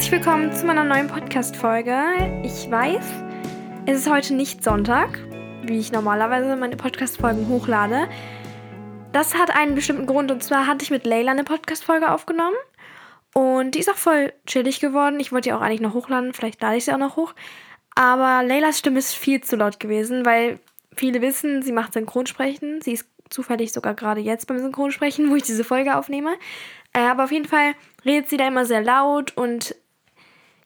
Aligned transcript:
herzlich 0.00 0.24
willkommen 0.24 0.50
zu 0.54 0.64
meiner 0.64 0.82
neuen 0.82 1.08
Podcast-Folge. 1.08 2.40
Ich 2.42 2.70
weiß, 2.70 3.04
es 3.84 3.98
ist 3.98 4.10
heute 4.10 4.32
nicht 4.32 4.64
Sonntag, 4.64 5.18
wie 5.62 5.78
ich 5.78 5.92
normalerweise 5.92 6.56
meine 6.56 6.76
Podcast-Folgen 6.78 7.48
hochlade. 7.48 8.08
Das 9.12 9.34
hat 9.34 9.54
einen 9.54 9.74
bestimmten 9.74 10.06
Grund 10.06 10.30
und 10.30 10.42
zwar 10.42 10.66
hatte 10.66 10.84
ich 10.84 10.90
mit 10.90 11.04
Leila 11.04 11.32
eine 11.32 11.44
Podcast-Folge 11.44 12.10
aufgenommen 12.10 12.56
und 13.34 13.74
die 13.74 13.80
ist 13.80 13.90
auch 13.90 13.96
voll 13.96 14.32
chillig 14.46 14.80
geworden. 14.80 15.20
Ich 15.20 15.32
wollte 15.32 15.50
die 15.50 15.52
auch 15.52 15.60
eigentlich 15.60 15.82
noch 15.82 15.92
hochladen, 15.92 16.32
vielleicht 16.32 16.62
lade 16.62 16.78
ich 16.78 16.86
sie 16.86 16.94
auch 16.94 16.98
noch 16.98 17.16
hoch. 17.16 17.34
Aber 17.94 18.42
Leilas 18.42 18.78
Stimme 18.78 19.00
ist 19.00 19.12
viel 19.12 19.42
zu 19.42 19.56
laut 19.56 19.80
gewesen, 19.80 20.24
weil 20.24 20.60
viele 20.96 21.20
wissen, 21.20 21.60
sie 21.60 21.72
macht 21.72 21.92
Synchronsprechen. 21.92 22.80
Sie 22.80 22.92
ist 22.92 23.06
zufällig 23.28 23.70
sogar 23.70 23.92
gerade 23.92 24.22
jetzt 24.22 24.46
beim 24.46 24.60
Synchronsprechen, 24.60 25.30
wo 25.30 25.36
ich 25.36 25.42
diese 25.42 25.62
Folge 25.62 25.94
aufnehme. 25.94 26.38
Äh, 26.94 27.00
aber 27.00 27.24
auf 27.24 27.32
jeden 27.32 27.46
Fall 27.46 27.74
redet 28.04 28.30
sie 28.30 28.38
da 28.38 28.48
immer 28.48 28.64
sehr 28.64 28.82
laut 28.82 29.36
und 29.36 29.76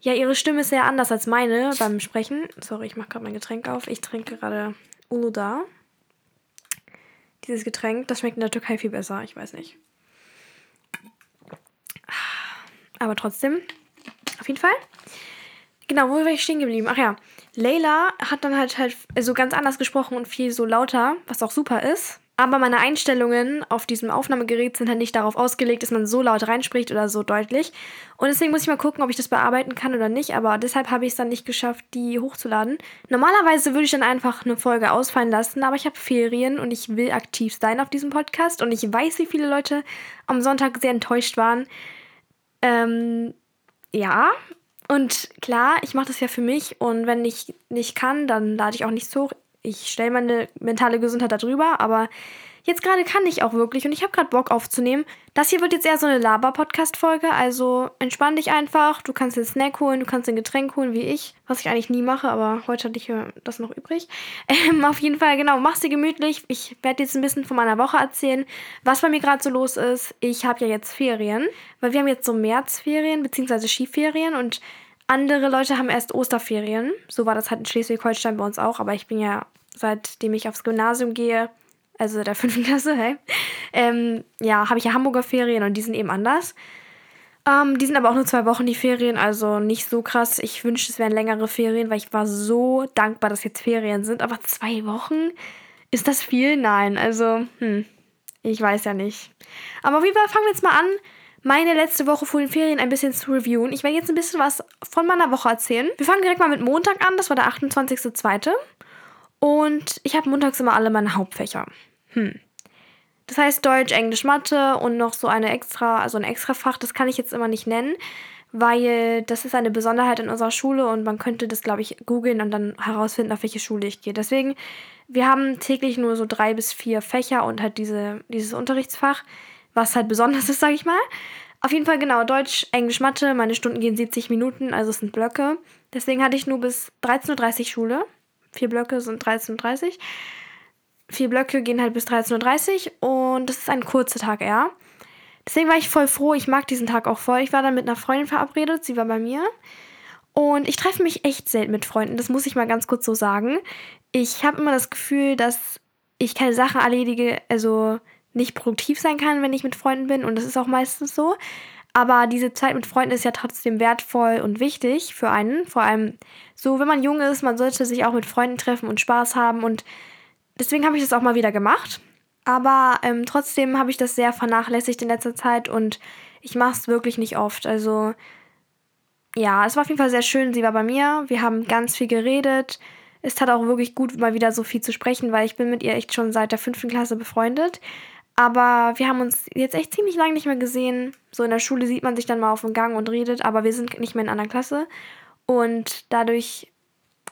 ja, 0.05 0.13
ihre 0.13 0.35
Stimme 0.35 0.61
ist 0.61 0.69
sehr 0.69 0.85
anders 0.85 1.11
als 1.11 1.27
meine 1.27 1.73
beim 1.79 1.99
Sprechen. 1.99 2.47
Sorry, 2.63 2.87
ich 2.87 2.95
mache 2.95 3.09
gerade 3.09 3.25
mein 3.25 3.33
Getränk 3.33 3.69
auf. 3.69 3.89
Ich 3.89 4.03
trinke 4.03 4.37
gerade 4.37 4.75
Uludağ. 5.09 5.63
Dieses 7.45 7.65
Getränk, 7.65 8.09
das 8.09 8.21
schmeckt 8.21 8.37
in 8.37 8.43
der 8.43 8.51
Türkei 8.51 8.77
viel 8.77 8.91
besser. 8.91 9.23
Ich 9.23 9.35
weiß 9.35 9.55
nicht. 9.55 9.79
Aber 12.99 13.17
trotzdem, 13.17 13.63
auf 14.41 14.47
jeden 14.47 14.61
Fall. 14.61 14.75
Genau, 15.87 16.11
wo 16.11 16.23
war 16.23 16.27
ich 16.27 16.43
stehen 16.43 16.61
geblieben? 16.61 16.87
Ach 16.91 16.99
ja, 16.99 17.17
Layla 17.55 18.13
hat 18.19 18.45
dann 18.45 18.59
halt 18.59 18.77
halt 18.77 18.95
so 19.19 19.33
ganz 19.33 19.55
anders 19.55 19.79
gesprochen 19.79 20.19
und 20.19 20.29
viel 20.29 20.53
so 20.53 20.67
lauter, 20.67 21.17
was 21.27 21.43
auch 21.43 21.51
super 21.51 21.83
ist. 21.83 22.21
Aber 22.37 22.59
meine 22.59 22.79
Einstellungen 22.79 23.65
auf 23.69 23.87
diesem 23.87 24.11
Aufnahmegerät 24.11 24.77
sind 24.77 24.89
halt 24.89 24.99
nicht 24.99 25.15
darauf 25.15 25.37
ausgelegt, 25.37 25.85
dass 25.85 25.93
man 25.93 26.05
so 26.05 26.21
laut 26.21 26.49
reinspricht 26.49 26.91
oder 26.91 27.09
so 27.09 27.23
deutlich. 27.23 27.73
Und 28.17 28.27
deswegen 28.27 28.51
muss 28.51 28.63
ich 28.63 28.67
mal 28.67 28.77
gucken, 28.77 29.05
ob 29.05 29.11
ich 29.11 29.17
das 29.17 29.29
bearbeiten 29.29 29.77
kann 29.77 29.95
oder 29.95 30.09
nicht. 30.09 30.35
Aber 30.35 30.59
deshalb 30.59 30.91
habe 30.91 31.07
ich 31.07 31.13
es 31.13 31.17
dann 31.17 31.29
nicht 31.29 31.47
geschafft, 31.47 31.85
die 31.95 32.19
hochzuladen. 32.19 32.79
Normalerweise 33.09 33.73
würde 33.73 33.85
ich 33.85 33.93
dann 33.93 34.03
einfach 34.03 34.45
eine 34.45 34.57
Folge 34.57 34.91
ausfallen 34.91 35.31
lassen, 35.31 35.63
aber 35.63 35.77
ich 35.77 35.87
habe 35.87 35.97
Ferien 35.97 36.59
und 36.59 36.73
ich 36.73 36.97
will 36.97 37.13
aktiv 37.13 37.57
sein 37.61 37.79
auf 37.79 37.89
diesem 37.89 38.11
Podcast. 38.11 38.63
Und 38.63 38.73
ich 38.73 38.93
weiß, 38.93 39.21
wie 39.21 39.27
viele 39.27 39.49
Leute 39.49 39.85
am 40.27 40.43
Sonntag 40.43 40.79
sehr 40.81 40.91
enttäuscht 40.91 41.37
waren. 41.37 41.69
Ähm, 42.63 43.35
ja. 43.93 44.31
Und 44.89 45.31
klar, 45.41 45.77
ich 45.83 45.95
mache 45.95 46.07
das 46.09 46.19
ja 46.19 46.27
für 46.27 46.41
mich. 46.41 46.81
Und 46.81 47.07
wenn 47.07 47.25
ich 47.25 47.55
nicht 47.69 47.95
kann, 47.95 48.27
dann 48.27 48.57
lade 48.57 48.75
ich 48.75 48.85
auch 48.85 48.91
nichts 48.91 49.15
hoch 49.15 49.33
ich 49.65 49.91
stelle 49.91 50.11
meine 50.11 50.49
mentale 50.61 51.01
Gesundheit 51.01 51.33
darüber, 51.33 51.81
aber 51.81 52.09
jetzt 52.65 52.83
gerade 52.83 53.03
kann 53.05 53.27
ich 53.27 53.43
auch 53.43 53.55
wirklich 53.55 53.87
und 53.87 53.93
ich 53.93 54.03
habe 54.03 54.13
gerade 54.13 54.29
Bock 54.29 54.51
aufzunehmen. 54.51 55.05
Das 55.33 55.51
hier 55.51 55.61
wird 55.61 55.73
jetzt 55.73 55.87
eher 55.87 55.99
so 55.99 56.07
eine 56.07 56.19
Laber-Podcast-Folge, 56.19 57.31
also 57.33 57.91
entspann 57.99 58.37
dich 58.37 58.53
einfach. 58.53 59.03
Du 59.03 59.13
kannst 59.13 59.37
den 59.37 59.45
Snack 59.45 59.81
holen, 59.81 60.01
du 60.01 60.07
kannst 60.07 60.29
ein 60.29 60.37
Getränk 60.37 60.77
holen, 60.77 60.93
wie 60.93 61.01
ich, 61.01 61.35
was 61.47 61.61
ich 61.61 61.69
eigentlich 61.69 61.91
nie 61.91 62.03
mache, 62.03 62.29
aber 62.29 62.63
heute 62.67 62.89
hatte 62.89 62.99
ich 62.99 63.11
das 63.43 63.59
noch 63.59 63.71
übrig. 63.71 64.09
Ähm, 64.71 64.85
auf 64.85 64.99
jeden 65.01 65.19
Fall, 65.19 65.37
genau, 65.37 65.59
mach's 65.59 65.81
dir 65.81 65.89
gemütlich. 65.89 66.45
Ich 66.49 66.77
werde 66.83 67.03
jetzt 67.03 67.15
ein 67.15 67.23
bisschen 67.23 67.45
von 67.45 67.57
meiner 67.57 67.79
Woche 67.79 67.97
erzählen, 67.97 68.45
was 68.83 69.01
bei 69.01 69.09
mir 69.09 69.21
gerade 69.21 69.43
so 69.43 69.51
los 69.51 69.77
ist. 69.77 70.15
Ich 70.21 70.45
habe 70.45 70.61
ja 70.61 70.67
jetzt 70.67 70.93
Ferien, 70.93 71.47
weil 71.81 71.93
wir 71.93 72.01
haben 72.01 72.09
jetzt 72.09 72.25
so 72.27 72.33
Märzferien, 72.33 73.23
beziehungsweise 73.23 73.69
Skiferien 73.69 74.35
und 74.35 74.61
andere 75.07 75.49
Leute 75.49 75.79
haben 75.79 75.89
erst 75.89 76.15
Osterferien. 76.15 76.93
So 77.09 77.27
war 77.27 77.35
das 77.35 77.51
halt 77.51 77.61
in 77.61 77.67
Schleswig-Holstein 77.67 78.37
bei 78.37 78.45
uns 78.45 78.59
auch. 78.59 78.81
Aber 78.81 78.95
ich 78.95 79.07
bin 79.07 79.19
ja, 79.19 79.47
seitdem 79.75 80.35
ich 80.35 80.49
aufs 80.49 80.65
Gymnasium 80.65 81.15
gehe, 81.15 81.51
also 81.99 82.23
der 82.23 82.35
fünften 82.35 82.65
Klasse, 82.65 82.97
hey, 82.97 83.17
ähm, 83.73 84.25
ja, 84.41 84.69
habe 84.69 84.79
ich 84.79 84.85
ja 84.85 84.93
Hamburger 84.93 85.23
Ferien 85.23 85.63
und 85.63 85.75
die 85.75 85.83
sind 85.83 85.95
eben 85.95 86.11
anders. 86.11 86.55
Ähm, 87.47 87.77
die 87.79 87.85
sind 87.85 87.97
aber 87.97 88.11
auch 88.11 88.15
nur 88.15 88.25
zwei 88.25 88.47
Wochen, 88.47 88.65
die 88.65 88.75
Ferien, 88.75 89.19
also 89.19 89.59
nicht 89.59 89.89
so 89.89 90.01
krass. 90.01 90.39
Ich 90.39 90.65
wünschte, 90.65 90.93
es 90.93 90.99
wären 90.99 91.13
längere 91.13 91.47
Ferien, 91.47 91.91
weil 91.91 91.99
ich 91.99 92.13
war 92.13 92.27
so 92.27 92.87
dankbar, 92.95 93.29
dass 93.29 93.45
jetzt 93.45 93.61
Ferien 93.61 94.05
sind. 94.05 94.23
Aber 94.23 94.41
zwei 94.41 94.87
Wochen? 94.87 95.31
Ist 95.91 96.09
das 96.09 96.23
viel? 96.23 96.57
Nein, 96.57 96.97
also, 96.97 97.47
hm, 97.59 97.85
ich 98.43 98.61
weiß 98.61 98.85
ja 98.85 98.95
nicht. 98.95 99.31
Aber 99.83 99.99
auf 99.99 100.05
jeden 100.05 100.17
Fall 100.17 100.29
fangen 100.29 100.47
wir 100.47 100.53
jetzt 100.53 100.63
mal 100.63 100.71
an 100.71 100.87
meine 101.45 101.75
letzte 101.75 102.07
Woche 102.07 102.27
vor 102.27 102.41
den 102.41 102.49
Ferien 102.49 102.81
ein 102.81 102.89
bisschen 102.89 103.13
zu 103.13 103.31
reviewen. 103.33 103.73
Ich 103.73 103.85
werde 103.85 103.97
jetzt 103.97 104.09
ein 104.09 104.17
bisschen 104.17 104.41
was 104.41 104.65
von 104.83 105.07
meiner 105.07 105.31
Woche 105.31 105.51
erzählen. 105.51 105.89
Wir 105.97 106.07
fangen 106.07 106.23
direkt 106.23 106.41
mal 106.41 106.49
mit 106.49 106.63
Montag 106.63 107.07
an, 107.07 107.17
das 107.17 107.29
war 107.29 107.37
der 107.37 107.47
28.02. 107.47 108.51
Und 109.39 110.01
ich 110.05 110.17
habe 110.17 110.29
montags 110.31 110.59
immer 110.59 110.73
alle 110.73 110.89
meine 110.89 111.15
Hauptfächer. 111.15 111.67
Hm. 112.09 112.41
Das 113.27 113.39
heißt 113.39 113.65
Deutsch, 113.65 113.93
Englisch, 113.93 114.25
Mathe 114.25 114.77
und 114.79 114.97
noch 114.97 115.13
so 115.13 115.29
eine 115.29 115.51
extra, 115.51 115.99
also 115.99 116.19
ein 116.19 116.25
extra 116.25 116.55
Fach, 116.55 116.79
das 116.79 116.95
kann 116.95 117.09
ich 117.09 117.17
jetzt 117.19 117.33
immer 117.33 117.49
nicht 117.49 117.67
nennen, 117.67 117.95
weil 118.53 119.23
das 119.23 119.45
ist 119.45 119.55
eine 119.55 119.71
Besonderheit 119.71 120.21
in 120.21 120.31
unserer 120.31 120.51
Schule 120.51 120.87
und 120.87 121.05
man 121.05 121.19
könnte 121.19 121.47
das, 121.47 121.63
glaube 121.63 121.83
ich, 121.83 121.97
googeln 122.07 122.41
und 122.41 122.51
dann 122.51 122.75
herausfinden, 122.81 123.33
auf 123.33 123.43
welche 123.43 123.59
Schule 123.59 123.87
ich 123.87 124.01
gehe. 124.01 124.13
Deswegen, 124.13 124.55
wir 125.09 125.27
haben 125.29 125.59
täglich 125.59 125.99
nur 125.99 126.17
so 126.17 126.25
drei 126.27 126.55
bis 126.55 126.73
vier 126.73 127.03
Fächer 127.03 127.45
und 127.45 127.61
halt 127.61 127.77
diese, 127.77 128.21
dieses 128.29 128.55
Unterrichtsfach 128.55 129.25
was 129.75 129.97
halt 129.97 130.09
besonders 130.09 130.49
ist, 130.49 130.61
sage 130.61 130.75
ich 130.75 130.85
mal. 130.85 130.99
Auf 131.61 131.73
jeden 131.73 131.87
Fall 131.87 131.99
genau, 131.99 132.25
Deutsch, 132.25 132.67
Englisch, 132.73 133.01
Mathe. 133.01 133.35
Meine 133.35 133.55
Stunden 133.55 133.81
gehen 133.81 133.97
70 133.97 134.31
Minuten, 134.31 134.75
also 134.75 134.91
es 134.91 134.99
sind 134.99 135.13
Blöcke. 135.13 135.59
Deswegen 135.93 136.23
hatte 136.23 136.37
ich 136.37 136.47
nur 136.47 136.61
bis 136.61 136.93
13.30 137.03 137.61
Uhr 137.61 137.65
Schule. 137.67 138.07
Vier 138.53 138.69
Blöcke 138.69 139.01
sind 139.01 139.25
13.30 139.25 139.85
Uhr. 139.85 139.93
Vier 141.11 141.29
Blöcke 141.29 141.63
gehen 141.63 141.81
halt 141.81 141.95
bis 141.95 142.07
13.30 142.07 142.91
Uhr 143.01 143.35
und 143.35 143.47
das 143.47 143.59
ist 143.59 143.71
ein 143.71 143.85
kurzer 143.85 144.21
Tag 144.21 144.41
eher. 144.41 144.71
Deswegen 145.47 145.69
war 145.69 145.77
ich 145.77 145.89
voll 145.89 146.07
froh. 146.07 146.35
Ich 146.35 146.49
mag 146.49 146.67
diesen 146.67 146.87
Tag 146.87 147.07
auch 147.07 147.19
voll. 147.19 147.41
Ich 147.41 147.53
war 147.53 147.63
dann 147.63 147.75
mit 147.75 147.87
einer 147.87 147.97
Freundin 147.97 148.27
verabredet. 148.27 148.85
Sie 148.85 148.97
war 148.97 149.05
bei 149.05 149.19
mir. 149.19 149.43
Und 150.33 150.69
ich 150.69 150.77
treffe 150.77 151.03
mich 151.03 151.25
echt 151.25 151.49
selten 151.49 151.71
mit 151.71 151.85
Freunden. 151.85 152.17
Das 152.17 152.29
muss 152.29 152.47
ich 152.47 152.57
mal 152.57 152.67
ganz 152.67 152.87
kurz 152.87 153.05
so 153.05 153.15
sagen. 153.15 153.59
Ich 154.11 154.45
habe 154.45 154.61
immer 154.61 154.73
das 154.73 154.91
Gefühl, 154.91 155.37
dass 155.37 155.81
ich 156.19 156.35
keine 156.35 156.55
Sachen 156.55 156.81
erledige, 156.81 157.41
also 157.49 158.01
nicht 158.35 158.55
produktiv 158.55 159.01
sein 159.01 159.17
kann, 159.17 159.43
wenn 159.43 159.53
ich 159.53 159.65
mit 159.65 159.77
Freunden 159.77 160.07
bin. 160.07 160.25
Und 160.25 160.37
das 160.37 160.45
ist 160.45 160.57
auch 160.57 160.67
meistens 160.67 161.15
so. 161.15 161.37
Aber 161.93 162.27
diese 162.27 162.53
Zeit 162.53 162.75
mit 162.75 162.87
Freunden 162.87 163.15
ist 163.15 163.25
ja 163.25 163.31
trotzdem 163.31 163.79
wertvoll 163.79 164.41
und 164.43 164.59
wichtig 164.59 165.15
für 165.15 165.31
einen. 165.31 165.65
Vor 165.67 165.83
allem 165.83 166.19
so, 166.55 166.81
wenn 166.81 166.89
man 166.89 167.05
jung 167.05 167.21
ist, 167.21 167.43
man 167.43 167.57
sollte 167.57 167.87
sich 167.87 168.05
auch 168.05 168.13
mit 168.13 168.27
Freunden 168.27 168.59
treffen 168.59 168.89
und 168.89 169.01
Spaß 169.01 169.37
haben. 169.37 169.63
Und 169.63 169.85
deswegen 170.59 170.85
habe 170.85 170.97
ich 170.97 171.03
das 171.03 171.13
auch 171.13 171.23
mal 171.23 171.37
wieder 171.37 171.53
gemacht. 171.53 172.01
Aber 172.45 172.99
ähm, 173.03 173.25
trotzdem 173.25 173.79
habe 173.79 173.91
ich 173.91 173.97
das 173.97 174.17
sehr 174.17 174.33
vernachlässigt 174.33 175.01
in 175.03 175.09
letzter 175.09 175.35
Zeit 175.35 175.69
und 175.69 175.99
ich 176.43 176.55
mache 176.55 176.73
es 176.73 176.89
wirklich 176.89 177.17
nicht 177.17 177.39
oft. 177.39 177.67
Also 177.67 178.15
ja, 179.37 179.65
es 179.65 179.77
war 179.77 179.83
auf 179.83 179.89
jeden 179.89 179.99
Fall 179.99 180.11
sehr 180.11 180.23
schön. 180.23 180.53
Sie 180.53 180.63
war 180.63 180.73
bei 180.73 180.83
mir. 180.83 181.25
Wir 181.29 181.43
haben 181.43 181.67
ganz 181.67 181.97
viel 181.97 182.07
geredet. 182.07 182.79
Es 183.23 183.35
tat 183.35 183.49
auch 183.49 183.65
wirklich 183.65 183.95
gut, 183.95 184.19
mal 184.19 184.35
wieder 184.35 184.53
so 184.53 184.63
viel 184.63 184.83
zu 184.83 184.93
sprechen, 184.93 185.33
weil 185.33 185.47
ich 185.47 185.57
bin 185.57 185.71
mit 185.71 185.83
ihr 185.83 185.95
echt 185.95 186.13
schon 186.13 186.33
seit 186.33 186.53
der 186.53 186.59
fünften 186.59 186.91
Klasse 186.91 187.17
befreundet. 187.17 187.81
Aber 188.37 188.95
wir 188.97 189.09
haben 189.09 189.21
uns 189.21 189.47
jetzt 189.55 189.75
echt 189.75 189.95
ziemlich 189.95 190.17
lange 190.17 190.33
nicht 190.33 190.47
mehr 190.47 190.57
gesehen. 190.57 191.17
So 191.31 191.45
in 191.45 191.51
der 191.51 191.61
Schule 191.61 191.87
sieht 191.87 192.03
man 192.03 192.17
sich 192.17 192.27
dann 192.27 192.41
mal 192.41 192.53
auf 192.53 192.63
dem 192.63 192.73
Gang 192.73 192.97
und 192.97 193.09
redet, 193.09 193.45
aber 193.45 193.65
wir 193.65 193.73
sind 193.73 193.99
nicht 194.01 194.15
mehr 194.15 194.25
in 194.25 194.31
einer 194.31 194.49
Klasse. 194.49 194.89
Und 195.47 196.13
dadurch 196.13 196.73